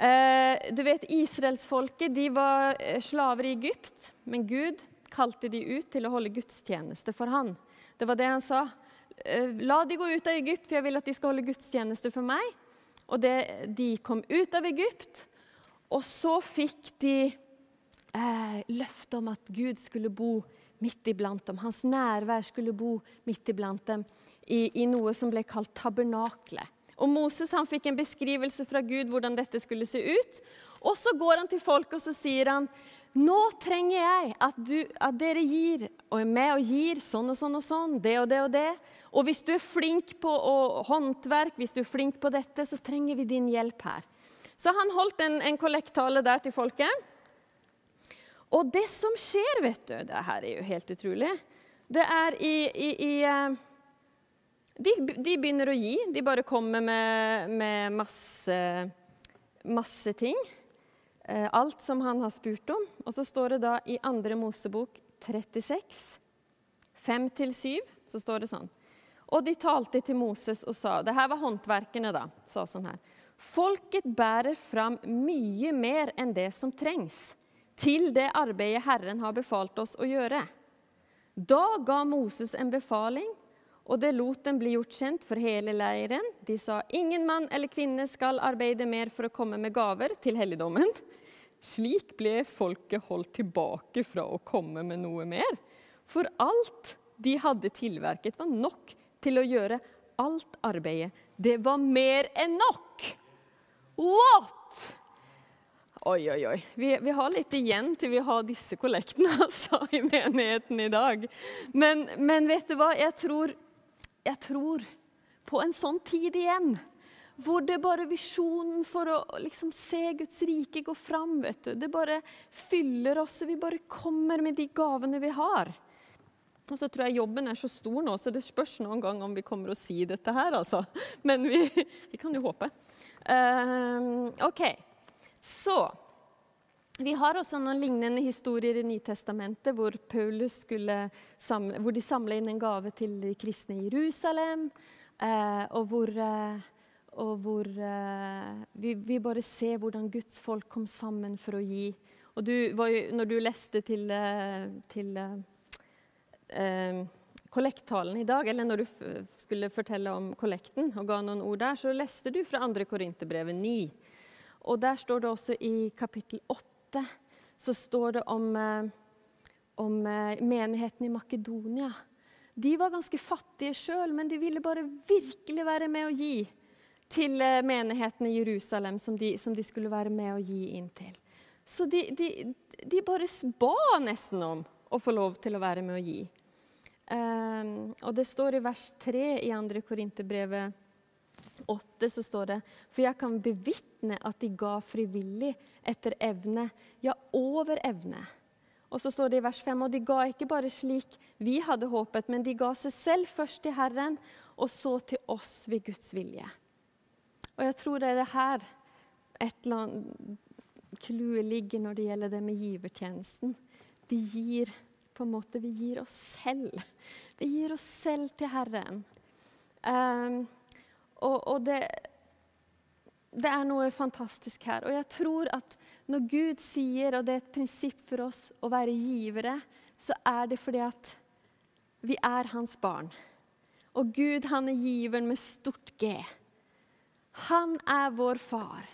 Eh, 0.00 0.72
du 0.72 0.82
vet, 0.82 1.04
Israelsfolket 1.12 2.14
de 2.14 2.28
var 2.32 2.76
eh, 2.80 3.00
slaver 3.04 3.44
i 3.44 3.52
Egypt, 3.52 4.12
men 4.24 4.46
Gud 4.48 4.80
kalte 5.12 5.50
de 5.52 5.60
ut 5.76 5.90
til 5.92 6.06
å 6.08 6.12
holde 6.14 6.32
gudstjeneste 6.32 7.12
for 7.12 7.28
han. 7.28 7.52
Det 8.00 8.08
var 8.08 8.16
det 8.16 8.30
han 8.30 8.42
sa. 8.44 8.64
La 9.60 9.82
de 9.84 9.98
gå 10.00 10.06
ut 10.08 10.30
av 10.30 10.38
Egypt, 10.38 10.64
for 10.64 10.78
jeg 10.78 10.86
vil 10.86 10.96
at 10.96 11.10
de 11.10 11.12
skal 11.12 11.34
holde 11.34 11.44
gudstjeneste 11.50 12.10
for 12.14 12.24
meg. 12.24 12.46
Og 13.12 13.20
det, 13.20 13.68
de 13.76 13.90
kom 14.00 14.22
ut 14.24 14.56
av 14.56 14.66
Egypt, 14.70 15.26
og 15.92 16.00
så 16.06 16.38
fikk 16.40 16.94
de 17.02 17.16
eh, 17.28 18.58
løfte 18.70 19.18
om 19.18 19.28
at 19.34 19.52
Gud 19.52 19.82
skulle 19.82 20.08
bo 20.08 20.38
midt 20.82 21.12
iblant 21.12 21.44
dem. 21.46 21.60
Hans 21.62 21.82
nærvær 21.86 22.44
skulle 22.46 22.74
bo 22.76 22.98
midt 23.28 23.52
iblant 23.52 23.84
dem 23.88 24.04
i, 24.46 24.68
i 24.82 24.86
noe 24.90 25.14
som 25.16 25.32
ble 25.32 25.44
kalt 25.46 25.72
tabernaklet. 25.78 26.76
Og 27.00 27.08
Moses 27.08 27.52
han 27.56 27.68
fikk 27.68 27.88
en 27.88 27.96
beskrivelse 27.96 28.66
fra 28.68 28.82
Gud 28.84 29.08
hvordan 29.08 29.36
dette 29.38 29.60
skulle 29.62 29.88
se 29.88 30.02
ut. 30.04 30.40
Og 30.84 30.96
så 31.00 31.14
går 31.16 31.40
han 31.40 31.48
til 31.48 31.62
folket 31.62 31.96
og 31.96 32.04
så 32.04 32.12
sier 32.16 32.50
han, 32.52 32.68
nå 33.16 33.38
trenger 33.58 33.96
jeg 33.96 34.34
at, 34.38 34.58
du, 34.62 34.76
at, 34.86 35.16
dere 35.18 35.42
gir 35.42 35.88
og 36.12 36.20
er 36.20 36.28
med 36.28 36.52
og 36.54 36.68
gir 36.68 37.00
sånn 37.02 37.32
og 37.32 37.38
sånn 37.38 37.58
og 37.58 37.64
sånn, 37.66 37.96
det 38.02 38.18
og 38.20 38.28
det 38.30 38.42
og 38.44 38.52
det. 38.54 38.68
Og 39.10 39.26
hvis 39.26 39.42
du 39.42 39.50
er 39.56 39.64
flink 39.64 40.14
på 40.22 40.34
håndverk, 40.86 41.56
hvis 41.58 41.74
du 41.74 41.80
er 41.82 41.88
flink 41.88 42.20
på 42.22 42.30
dette, 42.30 42.68
så 42.68 42.78
trenger 42.78 43.18
vi 43.18 43.26
din 43.32 43.48
hjelp 43.50 43.82
her. 43.88 44.06
Så 44.60 44.70
han 44.76 44.92
holdt 44.92 45.24
en 45.24 45.58
kollekttale 45.58 46.22
der 46.22 46.42
til 46.44 46.54
folket. 46.54 47.09
Og 48.50 48.70
det 48.74 48.86
som 48.90 49.14
skjer, 49.18 49.62
vet 49.62 49.82
du 49.86 49.96
Det 50.08 50.22
her 50.26 50.44
er 50.44 50.56
jo 50.56 50.66
helt 50.66 50.90
utrolig. 50.90 51.32
Det 51.90 52.02
er 52.02 52.36
i, 52.42 52.54
i, 52.70 52.88
i 53.06 53.12
eh, 53.26 53.58
de, 54.78 54.94
de, 55.10 55.36
begynner 55.36 55.70
å 55.70 55.76
gi. 55.76 55.96
De 56.14 56.22
bare 56.24 56.46
kommer 56.46 56.82
med, 56.82 57.50
med 57.50 57.94
masse, 57.98 58.58
masse 59.66 60.14
ting. 60.18 60.38
Eh, 61.26 61.48
alt 61.52 61.82
som 61.82 62.02
han 62.06 62.22
har 62.24 62.34
spurt 62.34 62.74
om. 62.74 62.86
Og 63.04 63.14
så 63.14 63.26
står 63.26 63.56
det 63.56 63.62
da 63.66 63.76
i 63.86 63.98
2. 64.02 64.36
Mosebok 64.38 65.00
36, 65.20 66.20
5-7, 67.04 67.78
så 68.08 68.20
står 68.22 68.42
det 68.42 68.50
sånn. 68.50 68.70
Og 69.30 69.44
de 69.46 69.54
talte 69.54 70.00
til 70.02 70.16
Moses 70.18 70.64
og 70.66 70.74
sa 70.74 71.00
Det 71.06 71.14
her 71.14 71.28
var 71.30 71.38
håndverkerne, 71.42 72.10
da. 72.14 72.24
sa 72.50 72.64
sånn 72.66 72.88
her. 72.90 72.98
Folket 73.40 74.04
bærer 74.04 74.56
fram 74.58 74.98
mye 75.06 75.70
mer 75.72 76.10
enn 76.18 76.34
det 76.36 76.50
som 76.56 76.72
trengs 76.72 77.30
til 77.80 78.10
det 78.14 78.28
arbeidet 78.36 78.84
Herren 78.84 79.20
har 79.24 79.34
befalt 79.36 79.78
oss 79.80 79.96
å 79.98 80.08
gjøre. 80.08 80.42
Da 81.34 81.64
ga 81.86 82.02
Moses 82.04 82.52
en 82.54 82.72
befaling, 82.72 83.28
og 83.90 83.98
det 84.02 84.12
lot 84.14 84.44
den 84.44 84.58
bli 84.60 84.74
gjort 84.76 84.94
kjent 84.94 85.24
for 85.26 85.40
hele 85.40 85.72
leiren. 85.74 86.26
De 86.46 86.54
sa 86.60 86.80
ingen 86.94 87.24
mann 87.26 87.48
eller 87.50 87.70
kvinne 87.72 88.06
skal 88.10 88.38
arbeide 88.44 88.86
mer 88.86 89.10
for 89.10 89.26
å 89.26 89.32
komme 89.34 89.58
med 89.58 89.74
gaver 89.74 90.14
til 90.22 90.38
helligdommen. 90.38 90.92
Slik 91.60 92.14
ble 92.18 92.40
folket 92.46 93.08
holdt 93.08 93.34
tilbake 93.40 94.04
fra 94.06 94.24
å 94.28 94.38
komme 94.44 94.84
med 94.86 95.02
noe 95.02 95.26
mer. 95.28 95.58
For 96.06 96.28
alt 96.40 96.94
de 97.20 97.34
hadde 97.40 97.72
tilverket, 97.74 98.38
var 98.38 98.48
nok 98.48 98.94
til 99.20 99.40
å 99.40 99.44
gjøre 99.44 99.80
alt 100.20 100.56
arbeidet. 100.64 101.10
Det 101.36 101.58
var 101.64 101.80
mer 101.80 102.28
enn 102.36 102.56
nok! 102.60 103.10
What? 104.00 104.99
Oi, 106.08 106.30
oi, 106.30 106.46
oi. 106.46 106.66
Vi, 106.74 106.98
vi, 107.02 107.10
har 107.10 107.32
litt 107.34 107.52
igjen 107.54 107.90
til 108.00 108.14
vi 108.14 108.22
har 108.24 108.44
disse 108.48 108.76
kollektene 108.80 109.34
altså, 109.44 109.82
i 109.92 110.00
menigheten 110.00 110.80
i 110.80 110.88
dag. 110.88 111.26
Men, 111.76 112.06
men, 112.16 112.48
vet 112.48 112.72
du 112.72 112.78
hva? 112.80 112.94
Jeg 112.96 113.12
tror, 113.20 113.52
jeg 114.24 114.40
tror 114.40 114.86
på 115.50 115.60
en 115.60 115.76
sånn 115.76 116.00
tid 116.00 116.40
igjen. 116.40 116.72
hvor 117.40 117.60
det 117.60 117.78
bare 117.84 118.08
visjonen 118.08 118.80
for 118.84 119.12
å 119.12 119.20
liksom 119.44 119.74
se 119.76 120.14
Guds 120.16 120.40
rike 120.48 120.80
gå 120.88 120.94
fram. 120.96 121.42
vet 121.44 121.62
du. 121.68 121.74
Det 121.74 121.92
bare 121.92 122.22
fyller 122.48 123.20
oss, 123.20 123.42
og 123.42 123.52
vi 123.52 123.60
bare 123.60 123.84
kommer 123.84 124.40
med 124.40 124.56
de 124.56 124.70
gavene 124.72 125.20
vi 125.20 125.36
har. 125.36 125.68
Og 126.70 126.78
så 126.78 126.88
tror 126.88 127.10
jeg 127.10 127.20
jobben 127.20 127.48
er 127.48 127.60
så 127.60 127.68
stor 127.68 128.00
nå, 128.02 128.16
så 128.16 128.32
det 128.32 128.40
spørs 128.46 128.78
noen 128.80 129.00
gang 129.04 129.20
om 129.20 129.36
vi 129.36 129.44
kommer 129.44 129.72
å 129.72 129.76
si 129.76 130.06
dette 130.08 130.32
her, 130.32 130.56
altså. 130.56 130.80
Men 131.28 131.44
vi, 131.44 131.66
vi 132.08 132.20
kan 132.20 132.32
jo 132.32 132.48
håpe. 132.48 132.72
Uh, 133.20 134.30
OK. 134.48 134.88
Så 135.40 135.88
vi 137.00 137.14
har 137.16 137.38
også 137.40 137.56
noen 137.56 137.80
lignende 137.80 138.20
historier 138.20 138.76
i 138.76 138.84
Nytestamentet 138.84 139.72
hvor, 139.76 139.94
samle, 141.40 141.78
hvor 141.80 141.94
de 141.96 142.02
samla 142.04 142.36
inn 142.36 142.50
en 142.52 142.60
gave 142.60 142.92
til 142.92 143.14
de 143.22 143.32
kristne 143.40 143.78
i 143.78 143.86
Jerusalem. 143.86 144.66
Eh, 145.20 145.64
og 145.76 145.86
hvor, 145.88 146.12
eh, 146.12 146.60
og 147.24 147.38
hvor 147.44 147.68
eh, 147.68 148.50
vi, 148.72 148.92
vi, 148.94 149.16
bare 149.20 149.40
ser 149.44 149.80
hvordan 149.80 150.10
Guds 150.12 150.36
folk 150.44 150.68
kom 150.68 150.84
sammen 150.88 151.38
for 151.40 151.56
å 151.56 151.64
gi. 151.64 151.88
Og 152.36 152.44
du, 152.44 152.52
når 153.16 153.28
du 153.28 153.38
leste 153.40 153.80
til, 153.84 154.12
til 154.92 155.16
eh, 156.52 157.00
kollekttalen 157.50 158.20
i 158.20 158.28
dag, 158.28 158.48
eller 158.48 158.68
når 158.68 158.84
du 158.84 158.86
skulle 159.40 159.72
fortelle 159.72 160.12
om 160.14 160.30
kollekten 160.38 160.92
og 160.94 161.08
ga 161.08 161.18
noen 161.24 161.42
ord 161.44 161.64
der, 161.64 161.80
så 161.80 161.96
leste 161.96 162.32
du 162.32 162.42
fra 162.44 162.62
2. 162.68 162.86
Korinterbrevet 162.92 163.56
9. 163.56 164.09
Og 164.68 164.80
der 164.80 164.96
står 165.00 165.22
det 165.22 165.30
også 165.30 165.56
i 165.60 165.90
kapittel 165.96 166.40
8 166.48 167.04
så 167.60 167.74
står 167.74 168.12
det 168.12 168.22
om, 168.26 168.56
eh, 168.56 168.84
om 169.74 170.06
eh, 170.06 170.40
menigheten 170.42 171.06
i 171.06 171.08
Makedonia. 171.12 171.92
De 172.54 172.76
var 172.76 172.90
ganske 172.90 173.18
fattige 173.18 173.74
sjøl, 173.76 174.14
men 174.16 174.28
de 174.28 174.38
ville 174.40 174.62
bare 174.64 174.86
virkelig 175.08 175.66
være 175.66 175.88
med 175.92 176.08
å 176.08 176.14
gi 176.14 176.48
til 177.12 177.36
eh, 177.44 177.60
menigheten 177.60 178.30
i 178.30 178.38
Jerusalem, 178.38 178.98
som 178.98 179.18
de, 179.18 179.34
som 179.38 179.52
de 179.56 179.64
skulle 179.66 179.92
være 179.92 180.12
med 180.14 180.32
å 180.34 180.40
gi 180.40 180.70
inn 180.78 180.88
til. 180.96 181.12
Så 181.68 181.84
de, 181.84 182.06
de, 182.16 182.30
de 182.80 183.04
bare 183.04 183.28
ba 183.60 184.00
nesten 184.00 184.42
om 184.42 184.64
å 184.88 184.98
få 184.98 185.12
lov 185.12 185.36
til 185.42 185.58
å 185.58 185.62
være 185.62 185.84
med 185.84 185.98
å 185.98 186.04
gi. 186.04 186.20
Um, 187.10 187.90
og 188.06 188.14
det 188.14 188.24
står 188.30 188.56
i 188.56 188.62
vers 188.62 188.88
3 189.02 189.22
i 189.42 189.50
2. 189.50 189.82
Korinterbrevet 189.84 190.79
8 191.68 192.10
så 192.10 192.24
står 192.24 192.50
det 192.50 192.58
For 192.90 193.04
jeg 193.04 193.18
kan 193.20 193.38
bevitne 193.42 194.18
at 194.20 194.38
de 194.42 194.50
ga 194.56 194.78
frivillig 194.84 195.54
etter 195.86 196.16
evne, 196.20 196.68
ja, 197.04 197.14
over 197.36 197.80
evne. 197.86 198.22
Og 198.90 198.98
så 199.02 199.12
står 199.14 199.30
det 199.30 199.38
i 199.40 199.44
vers 199.44 199.60
5 199.62 199.84
og 199.86 199.92
de 199.92 200.00
ga 200.02 200.24
ikke 200.30 200.48
bare 200.50 200.70
slik 200.72 201.14
vi 201.38 201.60
hadde 201.62 201.88
håpet, 201.90 202.28
men 202.32 202.42
de 202.46 202.56
ga 202.58 202.72
seg 202.74 202.94
selv 202.94 203.30
først 203.30 203.62
til 203.62 203.76
Herren, 203.76 204.18
og 204.58 204.70
så 204.72 204.96
til 205.12 205.20
oss 205.30 205.64
ved 205.70 205.84
Guds 205.86 206.10
vilje. 206.14 206.46
Og 207.56 207.64
jeg 207.68 207.76
tror 207.78 208.02
det 208.02 208.10
er 208.10 208.20
det 208.20 208.30
her 208.32 208.66
et 209.40 209.64
eller 209.64 209.84
annet 209.84 210.38
clouet 211.00 211.46
ligger 211.46 211.80
når 211.80 211.96
det 211.96 212.06
gjelder 212.10 212.32
det 212.34 212.40
med 212.44 212.60
givertjenesten. 212.60 213.54
Vi 214.10 214.18
gir 214.34 214.72
på 215.14 215.24
en 215.24 215.34
måte 215.34 215.60
vi 215.62 215.70
gir 215.76 216.00
oss 216.02 216.12
selv. 216.40 216.72
Vi 217.38 217.48
gir 217.54 217.74
oss 217.74 217.84
selv 217.84 218.32
til 218.36 218.50
Herren. 218.52 219.02
Um, 219.84 220.42
og, 221.26 221.36
og 221.48 221.64
det, 221.66 221.80
det, 223.32 223.50
er 223.50 223.64
noe 223.68 223.90
fantastisk 223.94 224.64
her. 224.68 224.86
Og 224.86 224.94
jeg 224.94 225.08
tror 225.12 225.50
at 225.56 225.76
når 226.10 226.26
Gud 226.30 226.62
sier, 226.64 227.18
og 227.18 227.26
det 227.26 227.36
er 227.36 227.42
et 227.42 227.54
prinsipp 227.54 228.02
for 228.08 228.26
oss 228.28 228.48
å 228.60 228.70
være 228.72 228.94
givere, 228.96 229.58
så 230.00 230.16
er 230.26 230.50
det 230.50 230.60
fordi 230.60 230.82
at 230.84 231.14
vi 232.08 232.16
er 232.24 232.48
hans 232.54 232.76
barn. 232.80 233.10
Og 233.98 234.12
Gud, 234.14 234.46
han 234.48 234.70
er 234.70 234.78
giveren 234.78 235.28
med 235.28 235.38
stort 235.40 235.92
G. 236.00 236.14
Han 237.50 237.76
er 237.88 238.10
vår 238.14 238.40
far, 238.42 238.86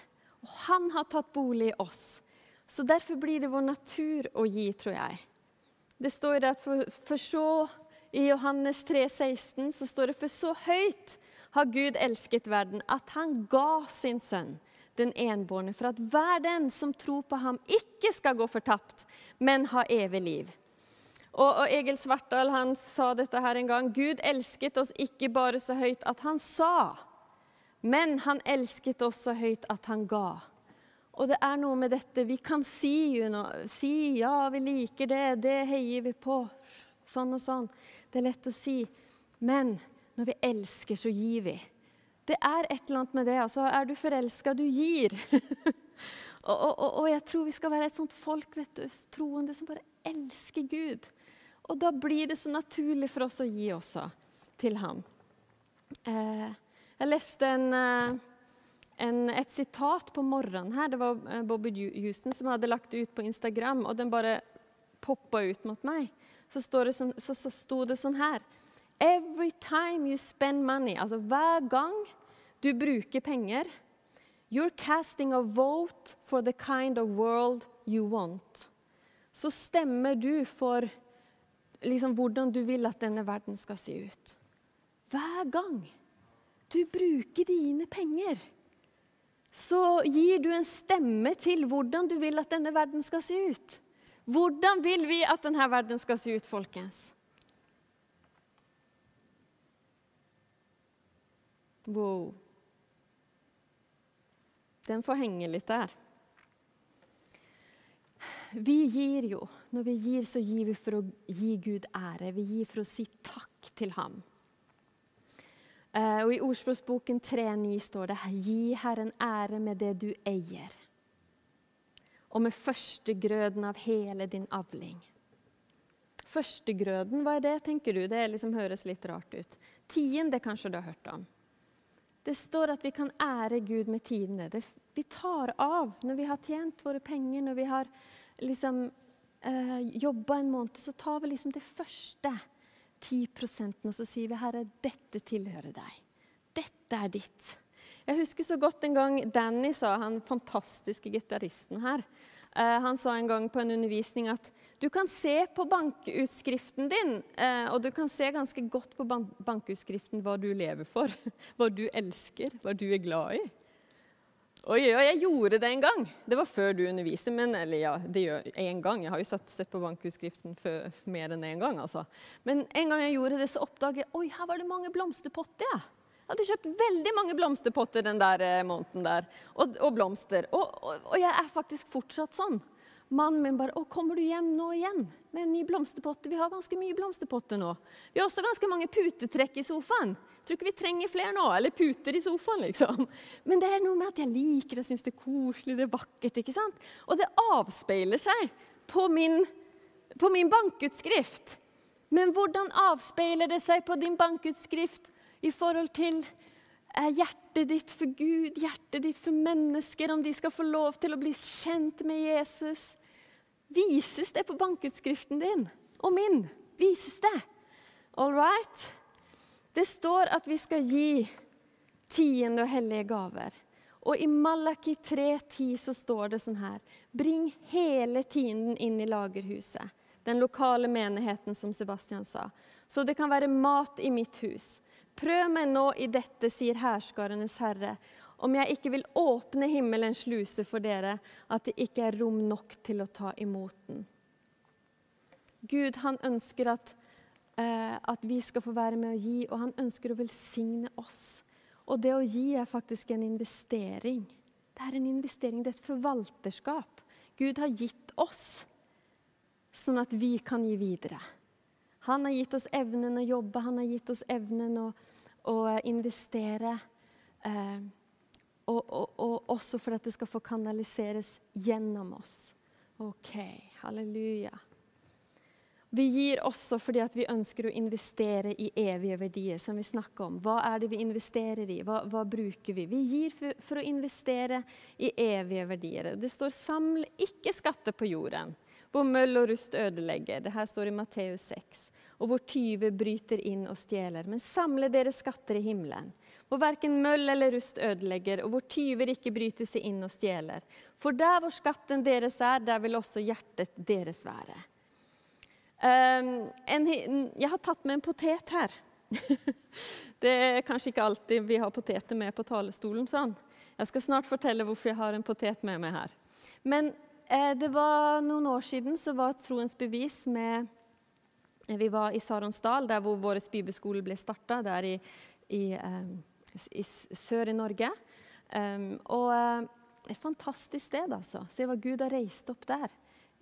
og 0.42 0.54
han 0.66 0.90
har 0.94 1.06
tatt 1.10 1.32
bolig 1.36 1.70
i 1.70 1.78
oss. 1.82 2.20
Så 2.66 2.82
derfor 2.82 3.18
blir 3.20 3.40
det 3.40 3.52
vår 3.52 3.64
natur 3.68 4.28
å 4.34 4.46
gi, 4.48 4.70
tror 4.74 4.96
jeg. 4.96 5.20
Det 5.96 6.12
står 6.12 6.44
at 6.50 6.60
for, 6.60 6.82
for 7.06 7.20
så 7.20 7.46
I 8.12 8.28
Johannes 8.28 8.84
3, 8.84 9.08
16 9.08 9.72
så 9.72 9.86
står 9.86 10.12
det 10.12 10.20
for 10.20 10.32
så 10.32 10.52
høyt 10.66 11.16
har 11.56 11.70
Gud 11.72 11.96
elsket 11.96 12.48
verden, 12.52 12.82
at 12.88 13.10
han 13.16 13.46
ga 13.50 13.86
sin 13.88 14.20
sønn, 14.20 14.56
den 14.96 15.12
enbårne, 15.16 15.72
for 15.76 15.90
at 15.90 16.00
hver 16.12 16.42
den 16.44 16.68
som 16.72 16.92
tror 16.92 17.24
på 17.28 17.38
ham, 17.40 17.58
ikke 17.64 18.12
skal 18.12 18.36
gå 18.36 18.48
fortapt, 18.50 19.06
men 19.38 19.64
ha 19.72 19.84
evig 19.88 20.22
liv. 20.22 20.50
Og, 21.36 21.48
og 21.48 21.66
Egil 21.68 21.98
Svartdal 22.00 22.52
han 22.52 22.74
sa 22.80 23.10
dette 23.16 23.40
her 23.44 23.60
en 23.60 23.68
gang. 23.68 23.88
Gud 23.92 24.22
elsket 24.24 24.78
oss 24.80 24.92
ikke 24.96 25.28
bare 25.32 25.60
så 25.60 25.76
høyt 25.76 26.04
at 26.08 26.22
han 26.24 26.40
sa, 26.40 26.96
men 27.84 28.18
han 28.24 28.40
elsket 28.48 29.04
oss 29.04 29.20
så 29.26 29.36
høyt 29.36 29.66
at 29.72 29.88
han 29.92 30.06
ga. 30.08 30.38
Og 31.16 31.30
det 31.30 31.36
er 31.40 31.56
noe 31.60 31.76
med 31.80 31.94
dette 31.94 32.26
Vi 32.28 32.36
kan 32.44 32.64
si, 32.64 33.16
you 33.16 33.28
know, 33.32 33.48
si 33.72 34.18
ja, 34.18 34.50
vi 34.52 34.60
liker 34.60 35.08
det, 35.08 35.26
det 35.44 35.60
heier 35.70 36.04
vi 36.04 36.12
på. 36.12 36.42
Sånn 37.10 37.34
og 37.36 37.42
sånn. 37.42 37.68
Det 38.10 38.20
er 38.20 38.28
lett 38.28 38.48
å 38.48 38.54
si. 38.54 38.80
Men 39.38 39.76
når 40.16 40.30
vi 40.30 40.36
elsker, 40.48 40.98
så 40.98 41.12
gir 41.12 41.46
vi. 41.46 41.56
Det 42.26 42.38
er 42.40 42.66
et 42.70 42.88
eller 42.88 43.02
annet 43.02 43.18
med 43.18 43.28
det. 43.28 43.38
altså 43.42 43.66
Er 43.68 43.86
du 43.86 43.94
forelska, 43.98 44.54
du 44.58 44.64
gir. 44.64 45.14
og, 46.50 46.56
og, 46.56 46.86
og, 46.88 47.08
jeg 47.10 47.24
tror 47.30 47.46
vi 47.46 47.54
skal 47.54 47.74
være 47.74 47.90
et 47.90 47.98
sånt 47.98 48.14
folk, 48.16 48.56
vet 48.58 48.80
du, 48.80 48.86
troende, 49.14 49.54
som 49.54 49.68
bare 49.70 49.84
elsker 50.06 50.66
Gud. 50.70 51.10
Og 51.66 51.78
da 51.82 51.92
blir 51.94 52.30
det 52.30 52.38
så 52.40 52.50
naturlig 52.52 53.10
for 53.12 53.26
oss 53.26 53.42
å 53.42 53.48
gi 53.48 53.70
også 53.74 54.06
til 54.58 54.78
Han. 54.82 55.02
Eh, 56.06 56.48
jeg 56.96 57.10
leste 57.10 57.46
en 57.46 57.74
eh, 57.76 58.16
en, 58.96 59.30
et 59.30 59.50
sitat 59.52 60.12
på 60.12 60.24
morgenen 60.24 60.74
her. 60.76 60.88
Det 60.88 61.00
var 61.00 61.18
eh, 61.30 61.42
Bobby 61.46 61.72
Houston 62.00 62.32
som 62.32 62.50
hadde 62.50 62.70
lagt 62.70 62.90
det 62.92 63.04
ut 63.04 63.14
på 63.14 63.26
Instagram, 63.26 63.84
og 63.86 63.96
den 63.98 64.12
bare 64.12 64.40
poppa 65.04 65.42
ut 65.44 65.66
mot 65.68 65.82
meg. 65.86 66.08
Så, 66.52 66.62
det 66.84 66.94
sånn, 66.96 67.12
så, 67.20 67.34
så 67.34 67.50
sto 67.52 67.84
det 67.88 67.98
sånn 68.00 68.16
her 68.20 68.40
Every 69.02 69.50
time 69.60 70.08
you 70.08 70.16
spend 70.16 70.64
money, 70.64 70.94
altså 70.96 71.18
hver 71.20 71.66
gang 71.68 71.96
du 72.64 72.70
bruker 72.72 73.20
penger, 73.20 73.68
you're 74.48 74.72
casting 74.72 75.34
a 75.36 75.42
vote 75.42 76.16
for 76.24 76.40
the 76.40 76.54
kind 76.54 76.96
of 76.96 77.12
world 77.18 77.66
you 77.84 78.06
want. 78.08 78.70
Så 79.36 79.52
stemmer 79.52 80.16
du 80.16 80.46
for 80.48 80.88
liksom, 81.84 82.16
hvordan 82.16 82.54
du 82.54 82.62
vil 82.64 82.88
at 82.88 82.96
denne 83.04 83.26
verden 83.28 83.60
skal 83.60 83.76
se 83.76 83.98
ut. 84.08 84.36
Hver 85.12 85.44
gang 85.52 85.82
du 86.72 86.80
bruker 86.88 87.44
dine 87.52 87.84
penger 87.84 88.40
så 89.56 90.02
gir 90.04 90.40
du 90.44 90.50
en 90.52 90.66
stemme 90.68 91.32
til 91.40 91.64
hvordan 91.68 92.08
du 92.10 92.18
vil 92.20 92.36
at 92.42 92.50
denne 92.52 92.72
verden 92.76 93.04
skal 93.04 93.22
se 93.24 93.38
ut. 93.52 93.76
Hvordan 94.26 94.82
vil 94.82 95.06
vi 95.06 95.20
at 95.22 95.44
denne 95.46 95.68
verden 95.70 96.00
skal 96.02 96.18
se 96.18 96.34
ut, 96.34 96.46
folkens? 96.46 97.12
Wow. 101.86 102.34
Den 104.86 105.02
får 105.06 105.22
henge 105.22 105.50
litt 105.50 105.66
der. 105.70 105.92
Vi 108.56 108.76
gir 108.90 109.26
jo. 109.30 109.46
Når 109.74 109.86
vi 109.86 109.94
gir, 109.94 110.24
så 110.26 110.40
gir 110.42 110.64
vi 110.66 110.74
for 110.78 110.98
å 110.98 111.04
gi 111.26 111.56
Gud 111.62 111.86
ære. 111.94 112.32
Vi 112.34 112.46
gir 112.50 112.70
for 112.70 112.82
å 112.82 112.88
si 112.88 113.06
takk 113.26 113.70
til 113.78 113.92
ham. 113.94 114.18
Eh, 115.96 116.22
og 116.24 116.32
I 116.34 116.40
Ordspråksboken 116.44 117.20
3,9 117.24 117.78
står 117.80 118.12
det 118.12 118.18
Gi 118.44 118.74
Herren 118.82 119.12
ære 119.22 119.60
med 119.62 119.80
det 119.80 119.94
du 120.02 120.10
eier, 120.28 120.72
og 122.34 122.42
med 122.42 122.54
førstegrøden 122.54 123.64
av 123.64 123.78
hele 123.84 124.26
din 124.30 124.46
avling. 124.54 124.98
Førstegrøden, 126.26 127.22
hva 127.24 127.36
er 127.38 127.44
det, 127.44 127.54
tenker 127.68 127.96
du? 127.96 128.04
Det 128.10 128.26
liksom 128.32 128.54
høres 128.56 128.84
litt 128.88 129.04
rart 129.08 129.32
ut. 129.34 129.56
Tiende 129.88 130.40
kanskje 130.42 130.72
du 130.72 130.78
har 130.80 130.88
hørt 130.88 131.12
om. 131.12 131.24
Det 132.26 132.34
står 132.34 132.74
at 132.74 132.82
vi 132.82 132.90
kan 132.90 133.12
ære 133.22 133.60
Gud 133.62 133.88
med 133.88 134.02
tiende. 134.04 134.48
Det, 134.50 134.64
vi 134.94 135.04
tar 135.06 135.54
av 135.62 135.92
når 136.02 136.18
vi 136.18 136.26
har 136.26 136.42
tjent 136.42 136.82
våre 136.82 137.00
penger, 137.00 137.44
når 137.46 137.54
vi 137.54 137.66
har 137.70 137.90
liksom, 138.42 138.90
eh, 139.40 139.78
jobba 140.02 140.40
en 140.40 140.50
måned, 140.50 140.76
så 140.82 140.92
tar 140.92 141.20
vi 141.20 141.30
liksom 141.30 141.54
det 141.54 141.62
første 141.62 142.32
10% 143.00 143.86
og 143.86 143.94
så 143.94 144.06
sier 144.08 144.28
vi, 144.28 144.34
'Herre, 144.34 144.64
dette 144.82 145.20
tilhører 145.20 145.72
deg. 145.72 146.02
Dette 146.54 146.96
er 147.04 147.08
ditt.' 147.08 147.56
Jeg 148.06 148.20
husker 148.20 148.46
så 148.46 148.56
godt 148.60 148.84
en 148.86 148.94
gang 148.94 149.18
Danny 149.34 149.72
sa, 149.74 149.96
han 149.98 150.20
fantastiske 150.22 151.10
gitaristen 151.10 151.80
her, 151.82 152.04
uh, 152.54 152.78
han 152.84 152.98
sa 153.00 153.16
en 153.18 153.26
gang 153.26 153.48
på 153.50 153.58
en 153.62 153.74
undervisning 153.74 154.30
at 154.30 154.52
du 154.78 154.86
kan 154.92 155.10
se 155.10 155.40
på 155.56 155.66
bankutskriften 155.66 156.90
din, 156.92 157.16
uh, 157.40 157.72
og 157.74 157.80
du 157.82 157.90
kan 157.94 158.10
se 158.12 158.30
ganske 158.30 158.62
godt 158.70 158.94
på 158.94 159.06
bankutskriften 159.08 160.22
hva 160.22 160.36
du 160.38 160.52
lever 160.54 160.86
for, 160.86 161.10
hva 161.58 161.70
du 161.72 161.88
elsker, 161.90 162.54
hva 162.62 162.76
du 162.78 162.86
er 162.92 163.02
glad 163.02 163.40
i. 163.40 163.46
Og 164.66 164.80
ja, 164.82 164.98
jeg 165.04 165.20
gjorde 165.22 165.60
det 165.62 165.68
en 165.70 165.82
gang. 165.82 166.06
Det 166.26 166.38
var 166.38 166.48
før 166.50 166.72
du 166.74 166.80
underviste. 166.88 167.30
men 167.30 167.54
eller 167.54 167.78
ja, 167.78 167.92
det 168.02 168.22
gjør 168.24 168.48
en 168.58 168.80
gang. 168.82 169.04
Jeg 169.04 169.12
har 169.12 169.20
jo 169.22 169.28
sett, 169.28 169.50
sett 169.52 169.70
på 169.70 169.78
bankutskriften 169.78 170.56
før, 170.58 170.88
mer 171.04 171.30
enn 171.30 171.44
én 171.44 171.52
en 171.54 171.62
gang. 171.62 171.78
altså. 171.78 172.02
Men 172.42 172.64
en 172.74 172.90
gang 172.90 173.04
jeg 173.04 173.14
gjorde 173.14 173.38
det, 173.38 173.46
så 173.52 173.62
oppdaget 173.62 174.02
jeg 174.02 174.10
oi, 174.18 174.26
her 174.26 174.48
var 174.50 174.58
det 174.58 174.66
mange 174.66 174.90
blomsterpotter. 174.90 175.70
Ja. 175.70 175.84
Jeg 176.26 176.34
hadde 176.34 176.44
kjøpt 176.48 176.80
veldig 176.80 177.10
mange 177.14 177.34
blomsterpotter 177.38 178.02
den 178.02 178.18
der 178.18 178.42
eh, 178.42 178.64
måneden 178.66 179.04
der, 179.06 179.28
og, 179.54 179.76
og 179.78 179.92
blomster. 179.94 180.48
Og, 180.50 180.72
og, 180.82 181.04
og, 181.12 181.14
jeg 181.22 181.30
er 181.30 181.52
faktisk 181.54 181.86
fortsatt 181.92 182.34
sånn. 182.34 182.58
Mannen 183.14 183.44
min 183.44 183.54
bare 183.60 183.70
'Å, 183.70 183.84
kommer 183.86 184.18
du 184.18 184.24
hjem 184.24 184.48
nå 184.58 184.72
igjen 184.74 185.04
med 185.30 185.44
en 185.44 185.52
ny 185.54 185.62
blomsterpotte?' 185.68 186.26
Vi 186.26 186.40
har 186.40 186.50
ganske 186.50 186.74
mye 186.74 186.96
blomsterpotter 186.98 187.62
nå. 187.62 187.70
Vi 188.10 188.18
har 188.18 188.26
også 188.26 188.42
ganske 188.42 188.66
mange 188.66 188.90
putetrekk 188.90 189.62
i 189.62 189.66
sofaen. 189.70 190.16
Jeg 190.18 190.42
tror 190.48 190.58
ikke 190.58 190.70
vi 190.72 190.74
trenger 190.82 191.14
flere 191.14 191.30
nå, 191.38 191.46
eller 191.54 191.70
puter 191.70 192.18
i 192.18 192.24
sofaen, 192.26 192.66
liksom. 192.66 193.06
Men 193.46 193.62
det 193.62 193.70
er 193.70 193.86
noe 193.86 193.94
med 193.94 194.10
at 194.10 194.18
jeg 194.18 194.34
liker 194.34 194.82
det, 194.82 194.88
syns 194.90 195.06
det 195.06 195.14
er 195.14 195.22
koselig, 195.22 195.78
det 195.78 195.86
er 195.86 195.94
vakkert. 195.94 196.42
ikke 196.42 196.58
sant? 196.58 196.86
Og 197.06 197.22
det 197.22 197.30
avspeiler 197.54 198.18
seg 198.18 198.50
på 198.90 199.06
min, 199.14 199.44
på 200.18 200.34
min 200.34 200.50
bankutskrift. 200.50 201.60
Men 202.10 202.34
hvordan 202.34 202.74
avspeiler 202.90 203.46
det 203.46 203.62
seg 203.62 203.86
på 203.86 203.94
din 204.02 204.18
bankutskrift 204.18 205.12
i 205.46 205.52
forhold 205.54 205.92
til 205.94 206.20
eh, 206.96 207.10
hjertet 207.14 207.70
ditt 207.70 207.92
for 207.94 208.10
Gud, 208.18 208.58
hjertet 208.58 209.04
ditt 209.04 209.18
for 209.20 209.34
mennesker, 209.34 210.12
om 210.12 210.22
de 210.24 210.34
skal 210.34 210.54
få 210.54 210.66
lov 210.66 210.98
til 211.00 211.14
å 211.14 211.20
bli 211.20 211.32
kjent 211.36 212.02
med 212.06 212.24
Jesus. 212.24 212.94
Vises 213.68 214.32
det 214.34 214.46
på 214.46 214.58
bankutskriften 214.58 215.42
din 215.42 215.66
og 216.04 216.14
min? 216.14 216.44
Vises 216.78 217.20
det? 217.22 217.38
All 218.18 218.34
right? 218.34 218.88
Det 219.76 219.84
står 219.86 220.32
at 220.32 220.48
vi 220.48 220.58
skal 220.58 220.86
gi 220.86 221.26
tiende 222.08 222.64
og 222.64 222.70
hellige 222.70 223.08
gaver. 223.10 223.54
Og 224.06 224.16
i 224.22 224.26
Malaki 224.30 224.94
3,10 225.02 225.76
så 225.82 225.94
står 225.94 226.30
det 226.32 226.38
sånn 226.44 226.60
her 226.60 226.78
Bring 227.10 227.48
hele 227.72 228.22
tienden 228.22 228.76
inn 228.78 229.00
i 229.02 229.08
lagerhuset, 229.10 229.90
den 230.24 230.38
lokale 230.42 230.88
menigheten, 230.88 231.54
som 231.54 231.74
Sebastian 231.74 232.24
sa, 232.24 232.48
så 232.88 233.02
det 233.02 233.16
kan 233.18 233.30
være 233.30 233.50
mat 233.50 233.98
i 233.98 234.10
mitt 234.14 234.38
hus. 234.42 234.76
Prøv 235.16 235.48
meg 235.52 235.70
nå 235.70 235.88
i 235.96 236.08
dette, 236.12 236.50
sier 236.52 236.76
hærskarenes 236.76 237.56
herre, 237.62 237.96
om 238.44 238.52
jeg 238.58 238.76
ikke 238.76 238.92
vil 238.92 239.06
åpne 239.16 239.68
himmelens 239.72 240.26
sluse 240.26 240.64
for 240.68 240.84
dere, 240.84 241.16
at 241.48 241.64
det 241.64 241.76
ikke 241.86 242.04
er 242.04 242.18
rom 242.20 242.42
nok 242.50 242.76
til 242.84 243.00
å 243.00 243.08
ta 243.08 243.32
imot 243.40 243.76
den. 243.88 244.04
Gud 245.66 245.96
han 246.02 246.18
ønsker 246.26 246.68
at, 246.74 246.92
eh, 247.56 247.96
at 247.96 248.22
vi 248.22 248.42
skal 248.44 248.62
få 248.62 248.74
være 248.76 249.00
med 249.00 249.16
å 249.16 249.22
gi, 249.22 249.46
og 249.48 249.58
han 249.64 249.72
ønsker 249.80 250.12
å 250.12 250.18
velsigne 250.20 250.92
oss. 251.00 251.42
Og 251.88 252.02
det 252.02 252.12
å 252.12 252.20
gi 252.20 252.54
er 252.54 252.68
faktisk 252.68 253.10
en 253.14 253.24
investering. 253.24 254.26
Det 254.76 254.84
er 254.84 254.98
en 254.98 255.06
investering, 255.06 255.62
det 255.62 255.72
er 255.72 255.78
et 255.80 255.88
forvalterskap. 255.88 257.00
Gud 257.38 257.58
har 257.58 257.72
gitt 257.72 258.12
oss 258.16 258.66
sånn 259.72 260.00
at 260.00 260.12
vi 260.12 260.36
kan 260.44 260.64
gi 260.64 260.76
videre. 260.76 261.18
Han 262.06 262.24
har 262.24 262.32
gitt 262.32 262.54
oss 262.54 262.68
evnen 262.72 263.18
å 263.18 263.22
jobbe, 263.22 263.58
han 263.58 263.80
har 263.80 263.84
gitt 263.90 264.10
oss 264.14 264.22
evnen 264.30 264.76
å, 264.78 264.90
å 265.50 265.56
investere. 265.90 266.76
Eh, 267.42 267.80
og, 268.70 268.82
og, 268.84 269.08
og, 269.18 269.34
også 269.50 269.80
for 269.82 269.96
at 269.96 270.06
det 270.06 270.12
skal 270.14 270.30
få 270.30 270.38
kanaliseres 270.46 271.36
gjennom 271.66 272.12
oss. 272.20 272.36
OK, 273.02 273.34
halleluja. 273.80 274.54
Vi 275.96 276.04
gir 276.12 276.44
også 276.46 276.78
fordi 276.82 277.02
vi 277.14 277.26
ønsker 277.30 277.66
å 277.66 277.74
investere 277.74 278.54
i 278.54 278.68
evige 278.86 279.18
verdier. 279.24 279.58
som 279.58 279.76
vi 279.76 279.82
snakker 279.82 280.24
om. 280.24 280.38
Hva 280.42 280.60
er 280.62 280.78
det 280.82 280.92
vi 280.92 281.02
investerer 281.02 281.70
i? 281.70 281.80
Hva, 281.82 282.04
hva 282.06 282.22
bruker 282.22 282.74
vi? 282.74 282.86
Vi 282.86 283.02
gir 283.02 283.34
for, 283.34 283.58
for, 283.58 283.80
å 283.80 283.86
investere 283.86 284.62
i 284.96 285.10
evige 285.16 285.66
verdier. 285.74 286.14
Det 286.14 286.30
står 286.30 286.50
'samle 286.54 287.06
ikke 287.18 287.52
skatter 287.52 287.92
på 287.92 288.06
jorden', 288.06 288.54
hvor 288.92 289.02
møll 289.02 289.42
og 289.42 289.48
rust 289.50 289.74
ødelegger. 289.74 290.40
Det 290.40 290.54
her 290.54 290.66
står 290.66 290.86
i 290.86 290.96
Matteus 291.02 291.50
6 291.50 291.90
og 292.16 292.30
hvor 292.30 292.40
tyver 292.48 292.94
bryter 292.96 293.40
inn 293.44 293.66
og 293.68 293.76
stjeler. 293.78 294.28
Men 294.28 294.40
samle 294.40 294.88
dere 294.92 295.12
skatter 295.12 295.58
i 295.58 295.64
himmelen, 295.66 296.08
hvor 296.48 296.60
verken 296.62 297.00
møll 297.04 297.28
eller 297.28 297.52
rust 297.52 297.78
ødelegger, 297.82 298.44
og 298.44 298.54
hvor 298.54 298.64
tyver 298.70 299.12
ikke 299.12 299.34
bryter 299.34 299.68
seg 299.68 299.84
inn 299.88 300.00
og 300.06 300.12
stjeler. 300.14 300.64
For 301.02 301.16
der 301.16 301.42
hvor 301.44 301.52
skatten 301.52 302.04
deres 302.06 302.38
er, 302.40 302.62
der 302.64 302.80
vil 302.82 302.96
også 302.96 303.20
hjertet 303.24 303.74
deres 303.76 304.22
være. 304.24 304.56
Um, 305.76 306.46
en, 306.72 306.86
jeg 307.36 307.50
har 307.52 307.60
tatt 307.60 307.82
med 307.84 307.98
en 307.98 308.04
potet 308.06 308.54
her. 308.54 308.78
det 310.24 310.30
er 310.32 310.62
kanskje 310.66 310.94
ikke 310.94 311.04
alltid 311.04 311.44
vi 311.44 311.58
har 311.60 311.74
poteter 311.74 312.16
med 312.16 312.32
på 312.34 312.46
talerstolen. 312.48 313.04
sånn. 313.10 313.36
Jeg 313.76 313.90
skal 313.90 314.06
snart 314.06 314.28
fortelle 314.28 314.64
hvorfor 314.64 314.88
jeg 314.88 314.96
har 314.96 315.12
en 315.12 315.26
potet 315.26 315.60
med 315.68 315.82
meg 315.82 315.92
her. 315.92 316.14
Men 316.64 316.88
eh, 317.28 317.52
det 317.58 317.68
var 317.74 318.24
noen 318.24 318.48
år 318.54 318.64
siden 318.64 318.96
så 318.96 319.12
var 319.12 319.36
Troens 319.44 319.76
bevis 319.76 320.22
med 320.32 320.70
vi 321.66 321.88
var 321.88 322.14
i 322.14 322.20
Saronsdal, 322.22 322.86
der 322.86 323.00
hvor 323.02 323.18
vår 323.18 323.40
bibelskole 323.50 324.02
ble 324.06 324.16
starta, 324.18 324.60
der 324.62 324.86
i, 324.86 324.94
i, 325.50 325.64
um, 325.74 326.12
i, 326.70 326.84
sør 326.84 327.50
i 327.50 327.56
Norge. 327.56 327.90
Um, 328.54 328.92
og 329.10 329.32
uh, 329.34 329.66
et 330.06 330.20
fantastisk 330.22 330.86
sted, 330.86 331.10
altså. 331.10 331.42
Se 331.50 331.66
hva 331.66 331.74
Gud 331.74 332.04
har 332.04 332.14
reist 332.14 332.50
opp 332.52 332.66
der. 332.68 332.86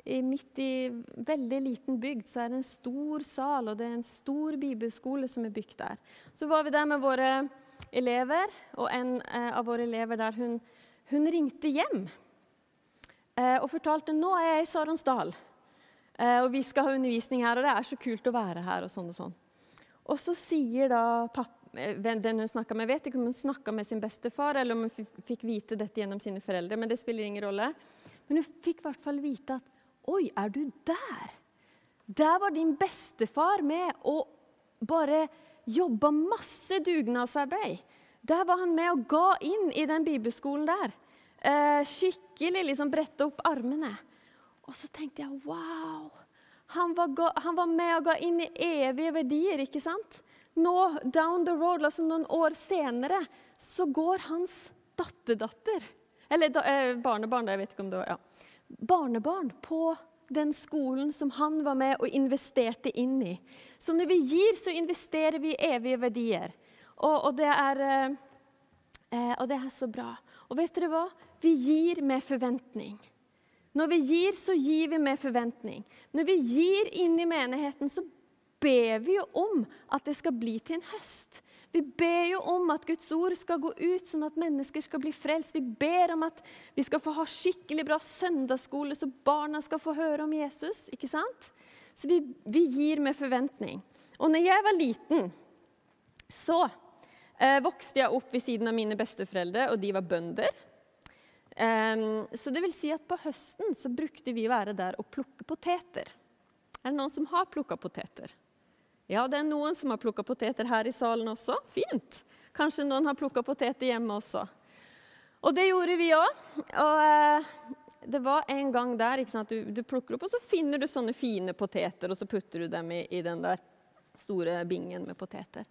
I, 0.05 0.21
midt 0.25 0.59
i 0.61 0.89
veldig 1.25 1.61
liten 1.65 2.01
bygd 2.01 2.27
så 2.29 2.45
er 2.45 2.53
det 2.53 2.61
en 2.61 2.67
stor 2.67 3.25
sal, 3.29 3.71
og 3.73 3.79
det 3.81 3.87
er 3.89 3.99
en 3.99 4.07
stor 4.07 4.57
bibelskole 4.61 5.29
som 5.29 5.45
er 5.45 5.55
bygd 5.55 5.79
der. 5.81 6.01
Så 6.37 6.49
var 6.49 6.65
vi 6.65 6.73
der 6.75 6.89
med 6.89 7.05
våre 7.05 7.31
elever, 7.93 8.53
og 8.81 8.89
en 8.93 9.19
uh, 9.21 9.51
av 9.61 9.65
våre 9.69 9.85
elever 9.85 10.21
der, 10.21 10.37
hun, 10.37 10.61
hun 11.13 11.29
ringte 11.29 11.73
hjem 11.73 12.07
uh, 13.37 13.59
og 13.61 13.69
fortalte 13.73 14.17
nå 14.17 14.33
er 14.41 14.55
jeg 14.55 14.65
i 14.65 14.71
Saronsdal. 14.73 15.35
Eh, 16.19 16.41
og 16.45 16.51
vi 16.53 16.63
skal 16.63 16.89
ha 16.89 16.95
undervisning 16.95 17.43
her, 17.45 17.59
og 17.59 17.67
det 17.67 17.75
er 17.75 17.89
så 17.89 17.99
kult 18.01 18.31
å 18.31 18.35
være 18.35 18.63
her. 18.65 18.87
Og 18.87 18.93
sånn 18.93 19.11
og 19.11 19.17
sånn. 19.17 19.35
Og 20.05 20.21
så 20.21 20.35
sier 20.37 20.93
da 20.93 21.27
papp, 21.33 21.57
eh, 21.75 21.97
den 21.99 22.41
hun 22.41 22.51
snakka 22.51 22.77
med, 22.77 22.89
vet 22.89 23.09
ikke 23.09 23.19
om 23.19 23.29
hun 23.31 23.37
snakka 23.37 23.73
med 23.73 23.87
sin 23.87 24.03
bestefar, 24.03 24.57
eller 24.61 24.77
om 24.77 24.87
hun 24.87 25.09
fikk 25.25 25.43
vite 25.43 25.77
dette 25.77 26.01
gjennom 26.01 26.21
sine 26.21 26.41
foreldre, 26.41 26.77
men 26.77 26.89
det 26.89 27.01
spiller 27.01 27.25
ingen 27.25 27.45
rolle. 27.45 27.73
Men 28.29 28.41
hun 28.41 28.45
fikk 28.45 28.83
i 28.83 28.89
hvert 28.89 29.03
fall 29.03 29.23
vite 29.23 29.59
at 29.59 29.71
Oi, 30.05 30.29
er 30.37 30.51
du 30.53 30.69
der? 30.85 31.31
Der 32.05 32.39
var 32.39 32.53
din 32.53 32.75
bestefar 32.77 33.63
med 33.65 33.95
og 34.05 34.29
bare 34.85 35.23
jobba 35.65 36.11
masse 36.13 36.77
dugnadsarbeid. 36.85 37.79
Der 38.21 38.45
var 38.45 38.61
han 38.61 38.75
med 38.77 38.91
og 38.91 39.07
ga 39.09 39.31
inn 39.41 39.71
i 39.73 39.87
den 39.89 40.05
bibelskolen 40.05 40.67
der. 40.69 40.93
Eh, 41.41 41.81
skikkelig 41.89 42.67
liksom 42.69 42.93
brette 42.93 43.25
opp 43.25 43.41
armene. 43.49 43.95
Og 44.69 44.77
så 44.77 44.89
tenkte 44.93 45.25
jeg 45.25 45.43
wow! 45.45 46.11
Han 46.75 46.95
var, 46.97 47.41
han 47.45 47.57
var, 47.57 47.67
med 47.69 47.97
og 47.99 48.07
ga 48.09 48.15
inn 48.25 48.41
i 48.41 48.49
evige 48.57 49.13
verdier, 49.19 49.61
ikke 49.67 49.83
sant? 49.85 50.23
Nå, 50.57 50.75
down 51.05 51.45
the 51.45 51.53
road, 51.53 51.85
altså 51.85 52.05
noen 52.07 52.25
år 52.33 52.57
senere, 52.57 53.21
så 53.61 53.87
går 53.91 54.25
hans 54.31 54.73
datterdatter 54.99 55.85
Eller 56.31 56.51
da, 56.55 56.63
eh, 56.65 56.97
barnebarn, 56.99 57.51
jeg 57.51 57.61
vet 57.61 57.73
ikke 57.75 57.85
om 57.85 57.91
det 57.93 58.01
var 58.01 58.13
ja. 58.15 58.17
Barnebarn 58.67 59.51
på 59.63 59.95
den 60.35 60.55
skolen 60.57 61.13
som 61.13 61.31
han 61.37 61.61
var 61.67 61.77
med 61.79 61.99
og 62.01 62.09
investerte 62.09 62.91
inn 62.99 63.19
i. 63.23 63.35
Så 63.79 63.93
når 63.93 64.09
vi 64.09 64.19
gir, 64.33 64.57
så 64.57 64.73
investerer 64.73 65.39
vi 65.39 65.53
i 65.53 65.69
evige 65.69 66.01
verdier. 66.07 66.55
Og, 66.97 67.29
og, 67.29 67.33
det 67.37 67.51
er, 67.51 67.83
eh, 67.85 68.17
eh 69.13 69.35
og 69.37 69.49
det 69.51 69.61
er 69.61 69.71
så 69.75 69.91
bra. 69.91 70.15
Og 70.49 70.59
vet 70.59 70.75
dere 70.75 70.91
hva? 70.91 71.05
Vi 71.45 71.53
gir 71.61 72.01
med 72.03 72.25
forventning. 72.25 72.97
Når 73.75 73.91
vi 73.91 74.01
gir, 74.07 74.37
så 74.39 74.55
gir 74.55 74.93
vi 74.93 75.01
med 75.03 75.19
forventning. 75.19 75.83
Når 76.15 76.29
vi 76.29 76.37
gir 76.47 76.93
inn 77.05 77.17
i 77.19 77.27
menigheten, 77.27 77.91
så 77.91 78.05
ber 78.63 79.01
vi 79.05 79.17
jo 79.19 79.25
om 79.37 79.65
at 79.93 80.05
det 80.07 80.15
skal 80.17 80.35
bli 80.37 80.59
til 80.63 80.79
en 80.79 80.87
høst. 80.95 81.41
Vi 81.75 81.83
ber 81.83 82.29
jo 82.31 82.39
om 82.53 82.71
at 82.71 82.85
Guds 82.87 83.09
ord 83.17 83.35
skal 83.35 83.59
gå 83.59 83.73
ut, 83.75 84.05
sånn 84.07 84.23
at 84.29 84.37
mennesker 84.39 84.85
skal 84.85 85.01
bli 85.03 85.11
frelst. 85.11 85.57
Vi 85.57 85.63
ber 85.65 86.13
om 86.15 86.23
at 86.23 86.39
vi 86.77 86.85
skal 86.87 87.03
få 87.03 87.17
ha 87.17 87.25
skikkelig 87.27 87.83
bra 87.89 87.99
søndagsskole, 87.99 88.95
så 88.95 89.11
barna 89.11 89.59
skal 89.65 89.83
få 89.83 89.97
høre 89.99 90.23
om 90.23 90.37
Jesus. 90.39 90.85
ikke 90.95 91.11
sant? 91.11 91.51
Så 91.99 92.07
vi, 92.11 92.21
vi 92.47 92.63
gir 92.77 93.03
med 93.03 93.19
forventning. 93.19 93.83
Og 94.23 94.31
når 94.31 94.47
jeg 94.47 94.67
var 94.69 94.79
liten, 94.79 95.27
så 96.31 96.61
eh, 97.43 97.59
vokste 97.65 98.05
jeg 98.05 98.15
opp 98.15 98.31
ved 98.31 98.47
siden 98.47 98.71
av 98.71 98.79
mine 98.79 98.95
besteforeldre, 98.99 99.67
og 99.75 99.83
de 99.83 99.91
var 99.99 100.07
bønder. 100.15 100.64
Så 101.55 102.51
det 102.51 102.61
vil 102.65 102.73
si 102.75 102.89
at 102.91 103.05
på 103.07 103.15
høsten 103.23 103.77
så 103.79 103.87
brukte 103.87 104.33
vi 104.35 104.49
å 104.49 104.51
være 104.51 104.73
der 104.75 104.97
og 104.99 105.07
plukke 105.15 105.47
poteter. 105.47 106.09
Er 106.83 106.91
det 106.91 106.97
noen 106.99 107.13
som 107.15 107.29
har 107.31 107.47
plukka 107.47 107.77
poteter? 107.79 108.33
Ja, 109.07 109.29
det 109.29 109.39
er 109.39 109.47
noen 109.47 109.77
som 109.77 109.93
har 109.93 110.01
plukka 110.01 110.25
poteter 110.27 110.67
her 110.69 110.89
i 110.89 110.93
salen 110.93 111.29
også. 111.31 111.57
Fint. 111.73 112.25
Kanskje 112.57 112.87
noen 112.89 113.07
har 113.07 113.17
plukka 113.19 113.45
poteter 113.47 113.93
hjemme 113.93 114.19
også. 114.19 114.43
Og 115.45 115.55
det 115.57 115.67
gjorde 115.69 115.97
vi 116.01 116.11
òg. 116.17 116.43
Og 116.81 117.01
uh, 117.05 117.53
det 118.05 118.21
var 118.25 118.49
en 118.53 118.73
gang 118.73 118.95
der 119.01 119.25
at 119.25 119.53
du, 119.53 119.71
du, 119.73 119.83
plukker 119.83 120.17
opp, 120.17 120.27
og 120.27 120.33
så 120.33 120.41
finner 120.45 120.81
du 120.81 120.89
sånne 120.89 121.15
fine 121.17 121.55
poteter, 121.57 122.13
og 122.13 122.19
så 122.19 122.29
putter 122.29 122.65
du 122.65 122.73
dem 122.73 122.91
i, 122.93 123.05
i 123.17 123.23
den 123.25 123.45
der 123.45 123.61
store 124.25 124.61
bingen 124.69 125.07
med 125.09 125.17
poteter. 125.21 125.65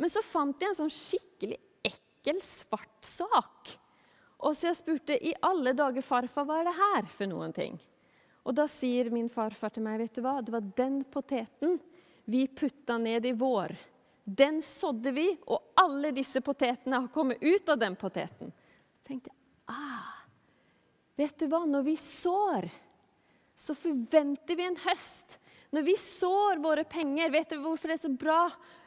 Men 0.00 0.12
så 0.12 0.22
fant 0.24 0.60
jeg 0.60 0.72
en 0.72 0.80
sånn 0.82 0.92
skikkelig 0.92 1.56
ekkel, 1.84 2.40
svart 2.44 3.06
sak 3.06 3.72
og 4.40 4.56
så 4.56 4.70
jeg 4.70 4.78
spurte 4.78 5.16
i 5.16 5.34
alle 5.44 5.74
dager, 5.76 6.04
farfar, 6.04 6.46
hva 6.48 6.60
er 6.60 6.68
det 6.70 6.76
her 6.78 7.08
for 7.12 7.28
noen 7.28 7.52
ting? 7.56 7.76
Og 8.48 8.56
da 8.56 8.64
sier 8.70 9.10
min 9.12 9.28
farfar 9.32 9.74
til 9.74 9.84
meg, 9.84 10.00
vet 10.00 10.16
du 10.16 10.22
hva, 10.24 10.38
det 10.40 10.54
var 10.54 10.68
den 10.76 11.02
poteten 11.04 11.76
vi 12.30 12.46
putta 12.46 12.96
ned 13.00 13.26
i 13.26 13.34
vår 13.36 13.74
Den 14.24 14.60
sådde 14.62 15.12
vi, 15.12 15.26
og 15.50 15.74
alle 15.80 16.12
disse 16.14 16.40
potetene 16.44 17.02
har 17.02 17.12
kommet 17.12 17.42
ut 17.42 17.68
av 17.68 17.78
den 17.80 17.96
poteten. 17.98 18.52
tenkte 19.04 19.32
jeg, 19.32 19.38
ah, 19.74 20.20
Vet 21.18 21.36
du 21.38 21.48
hva? 21.50 21.64
Når 21.66 21.82
vi 21.84 21.96
sår, 22.00 22.68
så 23.60 23.74
forventer 23.76 24.56
vi 24.56 24.64
en 24.64 24.78
høst. 24.86 25.36
Når 25.74 25.84
vi 25.84 25.96
sår 26.00 26.62
våre 26.62 26.84
penger, 26.88 27.30
vet 27.30 27.50
du 27.50 27.58
hvorfor 27.60 27.90
det 27.90 27.98
er 27.98 28.04
så 28.06 28.12
bra 28.14 28.44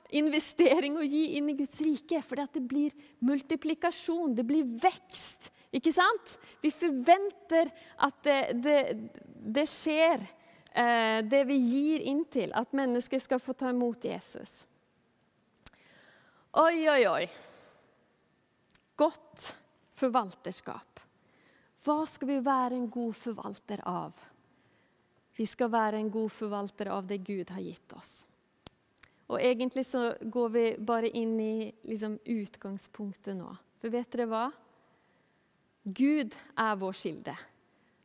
investering 0.10 0.98
å 0.98 1.06
gi 1.06 1.38
inn 1.38 1.50
i 1.50 1.56
Guds 1.58 1.80
rike? 1.82 2.22
Fordi 2.26 2.46
det 2.54 2.64
blir 2.68 2.96
multiplikasjon, 3.26 4.36
det 4.36 4.46
blir 4.48 4.68
vekst. 4.82 5.52
Ikke 5.74 5.94
sant? 5.94 6.36
Vi 6.62 6.70
forventer 6.74 7.72
at 8.06 8.20
det, 8.26 8.40
det, 8.62 8.80
det 9.58 9.66
skjer, 9.70 10.22
eh, 10.70 11.20
det 11.26 11.42
vi 11.50 11.58
gir 11.58 12.06
inn 12.12 12.22
til. 12.30 12.54
At 12.54 12.76
mennesker 12.78 13.22
skal 13.24 13.42
få 13.42 13.56
ta 13.58 13.72
imot 13.74 14.06
Jesus. 14.06 14.64
Oi, 16.62 16.86
oi, 16.86 17.02
oi. 17.10 17.24
Godt 19.02 19.48
forvalterskap. 19.98 21.02
Hva 21.84 22.04
skal 22.08 22.30
vi 22.30 22.38
være 22.46 22.78
en 22.78 22.86
god 22.92 23.18
forvalter 23.18 23.82
av? 23.90 24.14
Vi 25.34 25.48
skal 25.50 25.72
være 25.74 25.98
en 25.98 26.12
god 26.14 26.30
forvalter 26.32 26.92
av 26.94 27.10
det 27.10 27.18
Gud 27.26 27.50
har 27.50 27.64
gitt 27.66 27.98
oss. 27.98 28.14
Og 29.32 29.40
Egentlig 29.40 29.86
så 29.88 30.14
går 30.20 30.50
vi 30.54 30.66
bare 30.84 31.10
inn 31.10 31.38
i 31.40 31.72
liksom, 31.88 32.18
utgangspunktet 32.26 33.38
nå. 33.38 33.54
For 33.80 33.94
vet 33.94 34.12
dere 34.12 34.28
hva? 34.32 34.44
Gud 35.84 36.36
er 36.60 36.76
vår 36.80 36.96
kilde. 36.96 37.36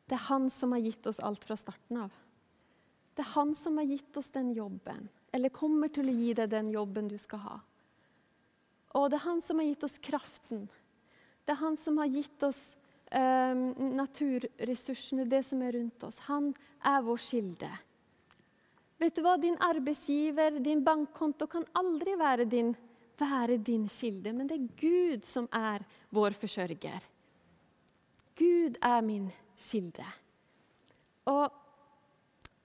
Det 0.09 0.17
er 0.17 0.27
han 0.31 0.49
som 0.51 0.73
har 0.75 0.83
gitt 0.83 1.07
oss 1.07 1.21
alt 1.21 1.45
fra 1.45 1.57
starten 1.59 2.01
av. 2.07 2.15
Det 3.15 3.25
er 3.25 3.35
han 3.35 3.55
som 3.59 3.77
har 3.79 3.87
gitt 3.91 4.17
oss 4.17 4.31
den 4.35 4.53
jobben, 4.55 5.09
eller 5.35 5.53
kommer 5.55 5.91
til 5.93 6.09
å 6.09 6.15
gi 6.15 6.33
deg 6.39 6.51
den 6.53 6.71
jobben 6.71 7.11
du 7.11 7.17
skal 7.21 7.43
ha. 7.45 7.57
Og 8.97 9.11
det 9.11 9.19
er 9.19 9.27
han 9.27 9.43
som 9.45 9.61
har 9.61 9.69
gitt 9.69 9.85
oss 9.85 9.99
kraften. 10.03 10.69
Det 11.45 11.55
er 11.55 11.61
han 11.61 11.77
som 11.77 11.99
har 12.01 12.09
gitt 12.13 12.43
oss 12.47 12.63
eh, 13.11 13.59
naturressursene, 13.99 15.27
det 15.29 15.43
som 15.47 15.63
er 15.67 15.77
rundt 15.77 16.07
oss. 16.09 16.23
Han 16.31 16.53
er 16.87 17.05
vår 17.05 17.21
kilde. 17.27 17.71
Vet 18.99 19.15
du 19.15 19.23
hva? 19.23 19.37
Din 19.39 19.57
arbeidsgiver, 19.63 20.59
din 20.63 20.83
bankkonto, 20.85 21.47
kan 21.51 21.67
aldri 21.79 22.17
være 22.19 22.49
din, 22.51 22.73
være 23.19 23.59
din 23.63 23.87
kilde, 23.91 24.33
men 24.35 24.51
det 24.51 24.59
er 24.59 24.73
Gud 24.81 25.27
som 25.27 25.47
er 25.55 25.85
vår 26.15 26.35
forsørger. 26.39 27.07
Gud 28.39 28.79
er 28.83 29.01
min 29.07 29.31
kilde. 29.59 30.07
Og 31.31 31.55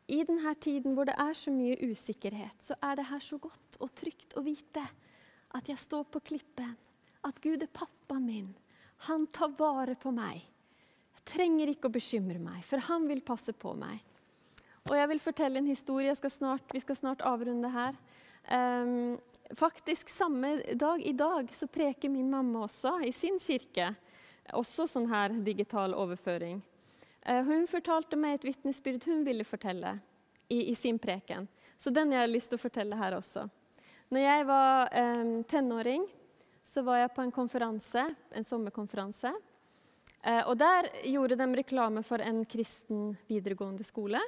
i 0.07 0.23
denne 0.27 0.53
tiden 0.61 0.95
hvor 0.97 1.07
det 1.07 1.15
er 1.19 1.37
så 1.37 1.51
mye 1.53 1.77
usikkerhet, 1.91 2.57
så 2.61 2.77
er 2.81 2.97
det 2.99 3.07
her 3.09 3.21
så 3.23 3.37
godt 3.41 3.77
og 3.79 3.93
trygt 3.95 4.35
å 4.37 4.43
vite 4.45 4.83
at 5.53 5.69
jeg 5.69 5.79
står 5.79 6.07
på 6.09 6.21
klippen, 6.31 6.73
at 7.23 7.39
Gud 7.41 7.61
er 7.63 7.71
pappaen 7.71 8.25
min. 8.25 8.49
Han 9.07 9.27
tar 9.33 9.53
vare 9.57 9.95
på 9.99 10.11
meg. 10.11 10.41
Jeg 11.13 11.25
trenger 11.29 11.71
ikke 11.71 11.89
å 11.89 11.93
bekymre 11.93 12.41
meg, 12.41 12.63
for 12.65 12.81
han 12.89 13.05
vil 13.07 13.21
passe 13.25 13.53
på 13.55 13.75
meg. 13.77 14.01
Og 14.89 14.97
jeg 14.97 15.09
vil 15.13 15.21
fortelle 15.23 15.61
en 15.61 15.69
historie. 15.69 16.13
Skal 16.15 16.31
snart, 16.31 16.73
vi 16.73 16.81
skal 16.83 16.97
snart 16.99 17.23
avrunde 17.23 17.69
her. 17.71 17.95
Um, 18.51 19.15
faktisk 19.55 20.09
samme 20.11 20.57
dag 20.75 21.01
i 21.07 21.13
dag 21.15 21.47
så 21.55 21.69
preker 21.71 22.11
min 22.11 22.29
mamma 22.29 22.65
også 22.65 22.97
i 23.07 23.11
sin 23.15 23.39
kirke. 23.39 23.93
Også 24.51 24.87
sånn 24.91 25.07
her 25.07 25.31
digital 25.45 25.95
overføring. 25.95 26.59
Uh, 27.23 27.39
hun 27.47 27.63
fortalte 27.71 28.19
meg 28.19 28.41
et 28.41 28.49
vitnesbyrd 28.49 29.07
hun 29.07 29.23
ville 29.23 29.47
fortelle 29.47 29.95
i, 30.49 30.67
i, 30.67 30.75
sin 30.75 30.99
preken. 30.99 31.47
Så 31.79 31.93
den 31.93 32.11
jeg 32.11 32.25
har 32.25 32.31
lyst 32.31 32.51
til 32.51 32.59
å 32.59 32.65
fortelle 32.65 32.99
her 32.99 33.15
også. 33.15 33.47
Når 34.11 34.25
jeg 34.25 34.45
var 34.51 34.91
um, 34.91 35.33
tenåring, 35.47 36.03
så 36.63 36.83
var 36.83 37.05
jeg 37.05 37.15
på 37.15 37.23
en 37.23 37.31
konferanse, 37.31 38.03
en 38.35 38.51
sommerkonferanse. 38.51 39.31
Uh, 40.27 40.43
og 40.43 40.57
Der 40.59 40.91
gjorde 41.07 41.39
de 41.39 41.47
reklame 41.55 42.03
for 42.03 42.19
en 42.19 42.43
kristen 42.43 43.13
videregående 43.31 43.87
skole. 43.87 44.19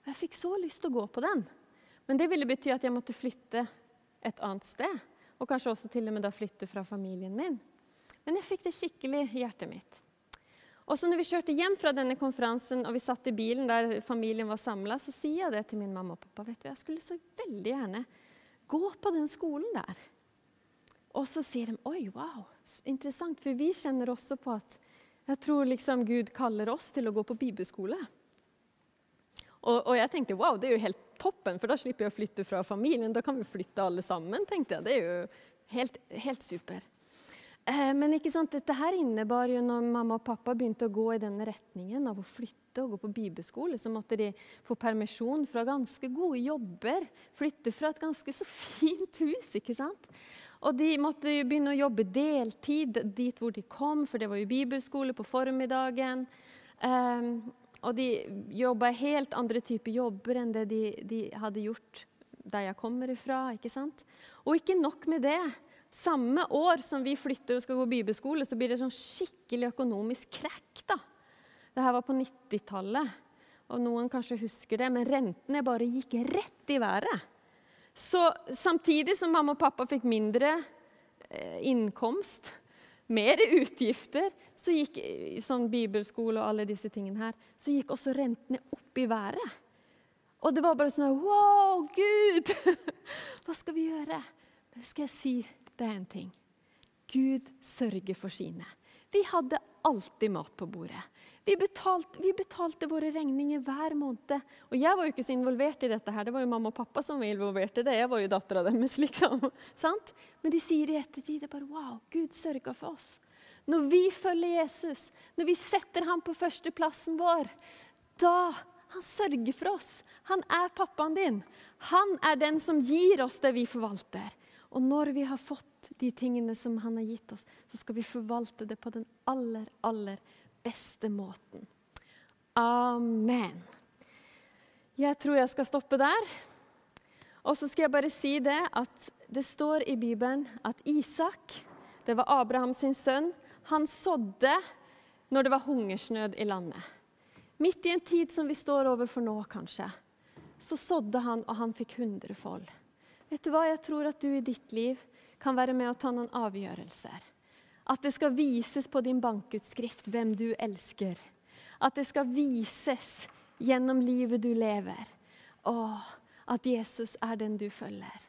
Og 0.00 0.12
Jeg 0.12 0.20
fikk 0.22 0.36
så 0.38 0.54
lyst 0.60 0.82
til 0.82 0.90
å 0.90 1.00
gå 1.00 1.06
på 1.12 1.22
den. 1.24 1.44
Men 2.08 2.18
det 2.18 2.28
ville 2.32 2.48
bety 2.48 2.72
at 2.74 2.82
jeg 2.82 2.94
måtte 2.94 3.14
flytte 3.14 3.64
et 4.26 4.40
annet 4.44 4.66
sted. 4.66 5.00
Og 5.40 5.48
kanskje 5.48 5.72
også 5.72 5.90
til 5.92 6.08
og 6.08 6.16
med 6.16 6.24
da 6.24 6.32
flytte 6.34 6.68
fra 6.68 6.84
familien 6.84 7.36
min. 7.36 7.58
Men 8.24 8.38
jeg 8.40 8.48
fikk 8.48 8.64
det 8.66 8.76
skikkelig 8.76 9.26
i 9.28 9.42
hjertet 9.44 9.70
mitt. 9.70 10.00
Og 10.90 10.98
så 10.98 11.06
når 11.06 11.20
vi 11.20 11.28
kjørte 11.28 11.54
hjem 11.54 11.76
fra 11.78 11.92
denne 11.94 12.16
konferansen 12.18 12.82
og 12.82 12.96
vi 12.96 13.02
satt 13.02 13.28
i 13.30 13.34
bilen 13.36 13.68
der 13.70 14.00
familien 14.02 14.48
var 14.50 14.58
samla, 14.58 14.98
så 14.98 15.14
sier 15.14 15.44
jeg 15.44 15.54
det 15.54 15.62
til 15.70 15.78
min 15.78 15.92
mamma 15.94 16.16
og 16.16 16.22
pappa. 16.24 16.42
vet 16.48 16.58
du, 16.64 16.68
Jeg 16.68 16.80
skulle 16.80 17.04
så 17.04 17.14
veldig 17.38 17.70
gjerne 17.70 18.04
gå 18.70 18.90
på 18.98 19.12
den 19.14 19.28
skolen 19.30 19.70
der. 19.76 20.00
Og 21.14 21.26
så 21.30 21.42
sier 21.46 21.70
de 21.70 21.78
oi, 21.86 22.08
wow, 22.14 22.42
interessant, 22.86 23.38
for 23.42 23.54
vi 23.54 23.70
kjenner 23.74 24.10
også 24.10 24.36
på 24.38 24.54
at 24.54 24.78
jeg 25.30 25.38
tror 25.46 25.68
liksom 25.70 26.02
Gud 26.06 26.32
kaller 26.34 26.70
oss 26.72 26.90
til 26.94 27.06
å 27.06 27.14
gå 27.14 27.22
på 27.26 27.38
bibelskole. 27.38 27.98
Og, 29.60 29.76
og, 29.82 29.94
jeg 29.98 30.10
tenkte 30.12 30.38
wow, 30.40 30.56
det 30.56 30.70
er 30.70 30.76
jo 30.76 30.84
helt 30.86 31.02
toppen, 31.20 31.58
for 31.60 31.68
da 31.68 31.76
slipper 31.80 32.06
jeg 32.06 32.12
å 32.12 32.16
flytte 32.16 32.46
fra 32.48 32.62
familien. 32.64 33.12
Da 33.12 33.22
kan 33.24 33.36
vi 33.36 33.48
flytte 33.48 33.84
alle 33.84 34.04
sammen, 34.04 34.46
tenkte 34.48 34.78
jeg. 34.78 34.86
Det 34.86 34.94
er 34.94 35.04
jo 35.04 35.18
helt, 35.74 36.00
helt 36.24 36.46
super. 36.46 36.86
Eh, 37.68 37.90
men 37.96 38.16
ikke 38.16 38.32
sant, 38.32 38.52
dette 38.54 38.74
her 38.74 38.96
innebar 38.96 39.50
jo 39.52 39.60
når 39.64 39.84
mamma 39.92 40.16
og 40.16 40.24
pappa 40.24 40.54
begynte 40.56 40.88
å 40.88 40.94
gå 40.94 41.10
i 41.14 41.20
den 41.22 41.36
retningen 41.44 42.08
av 42.08 42.18
å 42.22 42.26
flytte 42.26 42.84
og 42.84 42.94
gå 42.94 43.00
på 43.02 43.12
bibelskole, 43.18 43.76
så 43.78 43.92
måtte 43.92 44.16
de 44.16 44.30
få 44.64 44.76
permisjon 44.80 45.44
fra 45.50 45.66
ganske 45.68 46.08
gode 46.14 46.40
jobber. 46.40 47.04
Flytte 47.36 47.74
fra 47.74 47.90
et 47.92 48.00
ganske 48.00 48.34
så 48.34 48.46
fint 48.78 49.20
hus. 49.26 49.52
ikke 49.60 49.76
sant? 49.76 50.08
Og 50.60 50.76
de 50.76 50.92
måtte 51.00 51.32
jo 51.32 51.44
begynne 51.48 51.72
å 51.72 51.80
jobbe 51.86 52.04
deltid 52.04 52.98
dit 53.16 53.36
hvor 53.40 53.52
de 53.52 53.64
kom, 53.64 54.04
for 54.08 54.20
det 54.20 54.28
var 54.28 54.40
jo 54.40 54.48
bibelskole 54.50 55.14
på 55.16 55.24
formiddagen. 55.24 56.26
Um, 56.80 57.32
og 57.80 57.96
de 57.96 58.06
jobba 58.52 58.90
helt 58.92 59.34
andre 59.36 59.62
typer 59.64 59.94
jobber 59.94 60.40
enn 60.42 60.52
det 60.52 60.66
de, 60.68 60.82
de, 61.06 61.20
hadde 61.40 61.64
gjort 61.64 62.04
der 62.50 62.66
jeg 62.68 62.78
kommer 62.80 63.12
ifra. 63.12 63.40
ikke 63.54 63.70
sant? 63.72 64.04
Og 64.44 64.58
ikke 64.58 64.76
nok 64.76 65.06
med 65.10 65.24
det. 65.24 65.40
Samme 65.90 66.44
år 66.54 66.84
som 66.86 67.02
vi 67.02 67.16
flytter 67.18 67.56
og 67.56 67.64
skal 67.64 67.78
gå 67.80 67.86
bibelskole, 67.90 68.44
så 68.46 68.58
blir 68.58 68.72
det 68.72 68.80
sånn 68.82 68.92
skikkelig 68.94 69.72
økonomisk 69.72 70.38
krekk. 70.40 70.84
da. 70.92 70.98
Dette 71.70 71.94
var 71.96 72.04
på 72.06 72.14
90-tallet, 72.18 73.16
og 73.70 73.82
noen 73.82 74.10
kanskje 74.10 74.40
husker 74.42 74.80
det, 74.80 74.90
men 74.92 75.06
rentene 75.06 75.64
bare 75.66 75.88
gikk 75.88 76.18
rett 76.28 76.74
i 76.74 76.78
været. 76.82 77.26
Så 77.94 78.22
samtidig 78.54 79.16
som 79.18 79.32
mamma 79.34 79.56
og 79.56 79.60
pappa 79.60 79.86
fikk 79.90 80.06
mindre 80.08 80.52
eh, 81.28 81.58
innkomst, 81.70 82.52
mer 83.12 83.40
utgifter, 83.58 84.30
så 84.56 84.74
gikk 84.74 84.98
sånn 85.44 85.68
bibelskole 85.72 86.40
og 86.40 86.52
alle 86.52 86.66
disse 86.68 86.90
tingene 86.92 87.26
her, 87.26 87.36
så 87.58 87.74
gikk 87.74 87.94
også 87.94 88.14
rentene 88.16 88.60
opp 88.74 89.00
i 89.00 89.06
været. 89.10 89.58
Og 90.40 90.54
det 90.56 90.62
var 90.64 90.76
bare 90.78 90.92
sånn 90.92 91.18
Wow, 91.20 91.84
Gud! 91.92 92.52
Hva 93.44 93.56
skal 93.56 93.76
vi 93.76 93.88
gjøre? 93.90 94.20
Men 94.72 94.86
skal 94.86 95.04
jeg 95.04 95.12
si 95.12 95.34
deg 95.76 95.90
en 95.90 96.06
ting? 96.08 96.30
Gud 97.10 97.50
sørger 97.64 98.16
for 98.16 98.32
sine. 98.32 98.64
Vi 99.10 99.22
hadde 99.26 99.58
alltid 99.82 100.30
mat 100.30 100.56
på 100.56 100.66
bordet. 100.66 101.02
Vi 101.44 101.56
betalte, 101.56 102.22
vi 102.22 102.32
betalte, 102.36 102.86
våre 102.86 103.10
regninger 103.10 103.62
hver 103.64 103.94
måned. 103.98 104.34
Og 104.68 104.76
jeg 104.76 104.96
var 104.96 105.06
jo 105.06 105.12
ikke 105.14 105.24
så 105.24 105.34
involvert 105.34 105.82
i 105.82 105.90
dette. 105.90 106.12
her. 106.12 106.24
Det 106.24 106.34
var 106.34 106.44
jo 106.44 106.50
mamma 106.52 106.70
og 106.70 106.76
pappa 106.76 107.02
som 107.02 107.18
var 107.18 107.30
involvert 107.32 107.80
i 107.80 107.84
det. 107.86 107.96
Jeg 107.96 108.10
var 108.12 108.20
jo 108.20 108.30
dattera 108.30 108.62
deres. 108.66 108.98
liksom. 109.04 109.48
Sant? 109.74 110.12
Men 110.42 110.54
de 110.54 110.60
sier 110.62 110.92
i 110.92 110.98
ettertid 111.00 111.40
det 111.42 111.50
bare, 111.50 111.66
wow, 111.66 111.96
Gud 112.12 112.36
sørga 112.36 112.74
for 112.76 112.94
oss. 112.94 113.16
Når 113.70 113.88
vi 113.90 114.02
følger 114.14 114.60
Jesus, 114.60 115.08
når 115.36 115.48
vi 115.48 115.56
setter 115.58 116.06
ham 116.08 116.22
på 116.24 116.34
førsteplassen 116.36 117.18
vår, 117.18 117.48
da 118.20 118.52
han 118.90 119.04
sørger 119.06 119.54
for 119.54 119.74
oss. 119.76 119.90
Han 120.30 120.42
er 120.50 120.72
pappaen 120.74 121.16
din. 121.16 121.42
Han 121.90 122.16
er 122.26 122.38
den 122.40 122.60
som 122.60 122.80
gir 122.82 123.22
oss 123.24 123.38
det 123.42 123.54
vi 123.56 123.66
forvalter. 123.68 124.28
Og 124.70 124.82
når 124.82 125.10
vi 125.16 125.24
har 125.26 125.40
fått 125.40 125.90
de 125.98 126.12
tingene 126.14 126.54
som 126.54 126.76
han 126.84 127.00
har 127.00 127.08
gitt 127.08 127.32
oss, 127.34 127.42
så 127.68 127.80
skal 127.80 127.96
vi 127.96 128.06
forvalte 128.06 128.66
det 128.68 128.78
på 128.78 128.92
den 128.94 129.06
aller, 129.30 129.66
aller 129.80 130.20
beste 130.62 131.10
måten. 131.10 131.66
Amen. 132.58 133.58
Jeg 135.00 135.18
tror 135.18 135.40
jeg 135.40 135.50
skal 135.50 135.66
stoppe 135.66 135.98
der. 136.00 136.30
Og 137.42 137.56
så 137.56 137.66
skal 137.70 137.86
jeg 137.86 137.94
bare 137.94 138.12
si 138.12 138.34
det 138.44 138.60
at 138.76 139.10
det 139.32 139.44
står 139.46 139.86
i 139.88 139.96
Bibelen 139.96 140.44
at 140.66 140.82
Isak, 140.84 141.56
det 142.04 142.16
var 142.18 142.28
Abrahams 142.40 142.82
sønn, 142.98 143.30
han 143.70 143.86
sådde 143.88 144.52
når 145.30 145.46
det 145.46 145.52
var 145.54 145.64
hungersnød 145.64 146.36
i 146.36 146.44
landet. 146.44 146.82
Midt 147.60 147.86
i 147.86 147.94
en 147.94 148.00
tid 148.04 148.32
som 148.32 148.48
vi 148.48 148.56
står 148.56 148.88
overfor 148.92 149.24
nå, 149.24 149.36
kanskje, 149.48 149.88
så 150.60 150.76
sådde 150.76 151.20
han, 151.24 151.44
og 151.48 151.56
han 151.56 151.72
fikk 151.76 151.96
hundrefold. 152.00 152.68
Vet 153.30 153.42
du 153.46 153.52
hva? 153.54 153.64
Jeg 153.68 153.82
tror 153.86 154.08
at 154.10 154.20
du 154.20 154.32
i 154.34 154.42
ditt 154.44 154.72
liv 154.74 154.98
kan 155.40 155.56
være 155.56 155.74
med 155.76 155.90
å 155.90 155.98
ta 155.98 156.10
noen 156.12 156.30
avgjørelser. 156.34 157.28
At 157.90 158.02
det 158.02 158.12
skal 158.14 158.34
vises 158.34 158.88
på 158.90 159.02
din 159.06 159.20
bankutskrift 159.22 160.08
hvem 160.10 160.34
du 160.38 160.50
elsker. 160.58 161.18
At 161.78 161.94
det 161.96 162.04
skal 162.10 162.28
vises 162.28 163.28
gjennom 163.58 164.02
livet 164.02 164.42
du 164.42 164.50
lever. 164.54 165.06
Å, 165.62 165.76
at 166.50 166.66
Jesus 166.66 167.16
er 167.22 167.38
den 167.38 167.56
du 167.60 167.68
følger. 167.70 168.26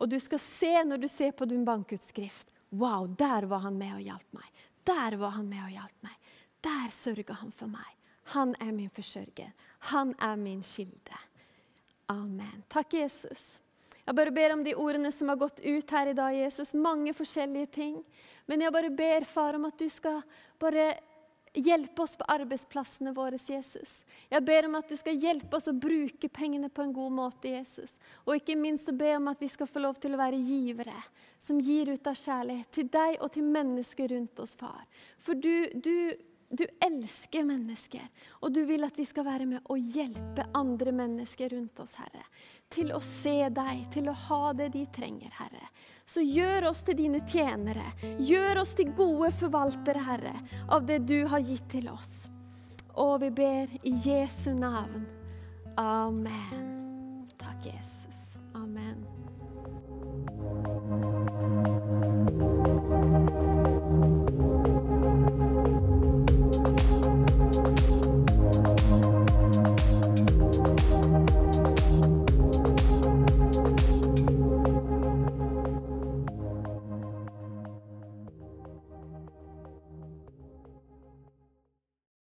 Og 0.00 0.10
du 0.10 0.18
skal 0.20 0.42
se 0.42 0.72
når 0.84 1.04
du 1.04 1.08
ser 1.12 1.32
på 1.36 1.48
din 1.48 1.64
bankutskrift 1.64 2.54
Wow, 2.70 3.08
der 3.18 3.48
var 3.50 3.64
han 3.64 3.78
med 3.78 3.96
og 3.96 4.04
hjalp 4.04 4.36
meg. 4.36 4.50
Der 4.86 5.16
var 5.18 5.34
han 5.34 5.48
med 5.50 5.64
og 5.64 5.72
hjalp 5.74 6.04
meg. 6.06 6.36
Der 6.62 6.92
sørga 6.94 7.34
han 7.40 7.50
for 7.50 7.70
meg. 7.70 7.96
Han 8.34 8.54
er 8.62 8.70
min 8.70 8.92
forsørger. 8.94 9.50
Han 9.90 10.14
er 10.22 10.36
min 10.38 10.62
kilde. 10.62 11.18
Amen. 12.14 12.62
Takk, 12.70 12.94
Jesus. 12.94 13.58
Jeg 14.10 14.16
bare 14.18 14.32
ber 14.34 14.52
om 14.56 14.62
de 14.66 14.72
ordene 14.74 15.12
som 15.14 15.28
har 15.30 15.36
gått 15.38 15.60
ut 15.62 15.92
her 15.94 16.08
i 16.10 16.14
dag, 16.18 16.34
Jesus. 16.34 16.72
Mange 16.74 17.12
forskjellige 17.14 17.68
ting. 17.76 17.92
Men 18.50 18.64
jeg 18.64 18.74
bare 18.74 18.88
ber, 18.90 19.22
far, 19.22 19.54
om 19.54 19.68
at 19.68 19.78
du 19.78 19.86
skal 19.86 20.16
bare 20.58 20.96
hjelpe 21.54 22.02
oss 22.02 22.16
på 22.18 22.26
arbeidsplassene 22.34 23.12
våre, 23.14 23.38
Jesus. 23.38 24.00
Jeg 24.26 24.42
ber 24.48 24.66
om 24.66 24.74
at 24.80 24.90
du 24.90 24.96
skal 24.98 25.14
hjelpe 25.14 25.54
oss 25.60 25.70
å 25.70 25.76
bruke 25.78 26.26
pengene 26.26 26.72
på 26.74 26.82
en 26.82 26.94
god 26.96 27.14
måte, 27.20 27.52
Jesus. 27.54 28.00
Og 28.26 28.34
ikke 28.40 28.58
minst 28.58 28.90
å 28.90 28.96
be 28.98 29.12
om 29.14 29.30
at 29.30 29.46
vi 29.46 29.50
skal 29.54 29.70
få 29.70 29.84
lov 29.86 30.02
til 30.02 30.18
å 30.18 30.20
være 30.24 30.42
givere, 30.42 30.98
som 31.38 31.62
gir 31.62 31.92
ut 31.94 32.10
av 32.10 32.18
kjærlighet 32.18 32.74
til 32.74 32.90
deg 32.90 33.14
og 33.20 33.30
til 33.36 33.46
mennesker 33.46 34.10
rundt 34.10 34.42
oss, 34.42 34.56
far. 34.58 34.90
For 35.22 35.38
du, 35.38 35.70
du 35.78 35.94
du 36.50 36.64
elsker 36.82 37.44
mennesker, 37.46 38.02
og 38.42 38.50
du 38.54 38.64
vil 38.66 38.82
at 38.82 38.96
vi 38.98 39.04
skal 39.06 39.24
være 39.26 39.46
med 39.46 39.68
og 39.70 39.78
hjelpe 39.78 40.48
andre 40.58 40.92
mennesker 40.98 41.52
rundt 41.54 41.78
oss, 41.82 41.94
Herre. 42.00 42.24
Til 42.70 42.90
å 42.94 42.98
se 43.04 43.36
deg, 43.54 43.84
til 43.94 44.10
å 44.10 44.16
ha 44.26 44.40
det 44.58 44.72
de 44.74 44.82
trenger, 44.90 45.30
Herre. 45.38 45.70
Så 46.02 46.24
gjør 46.26 46.72
oss 46.72 46.82
til 46.86 46.98
dine 46.98 47.22
tjenere. 47.22 47.86
Gjør 48.18 48.64
oss 48.64 48.74
til 48.78 48.90
gode 48.98 49.30
forvaltere, 49.38 50.02
Herre, 50.08 50.34
av 50.66 50.90
det 50.90 51.04
du 51.06 51.20
har 51.30 51.46
gitt 51.46 51.70
til 51.70 51.86
oss. 51.92 52.26
Og 52.98 53.20
vi 53.22 53.30
ber 53.30 53.70
i 53.86 53.94
Jesu 54.02 54.50
navn. 54.50 55.06
Amen. 55.78 57.28
Takk, 57.38 57.62
Jesus. 57.70 58.40
Amen. 58.58 59.06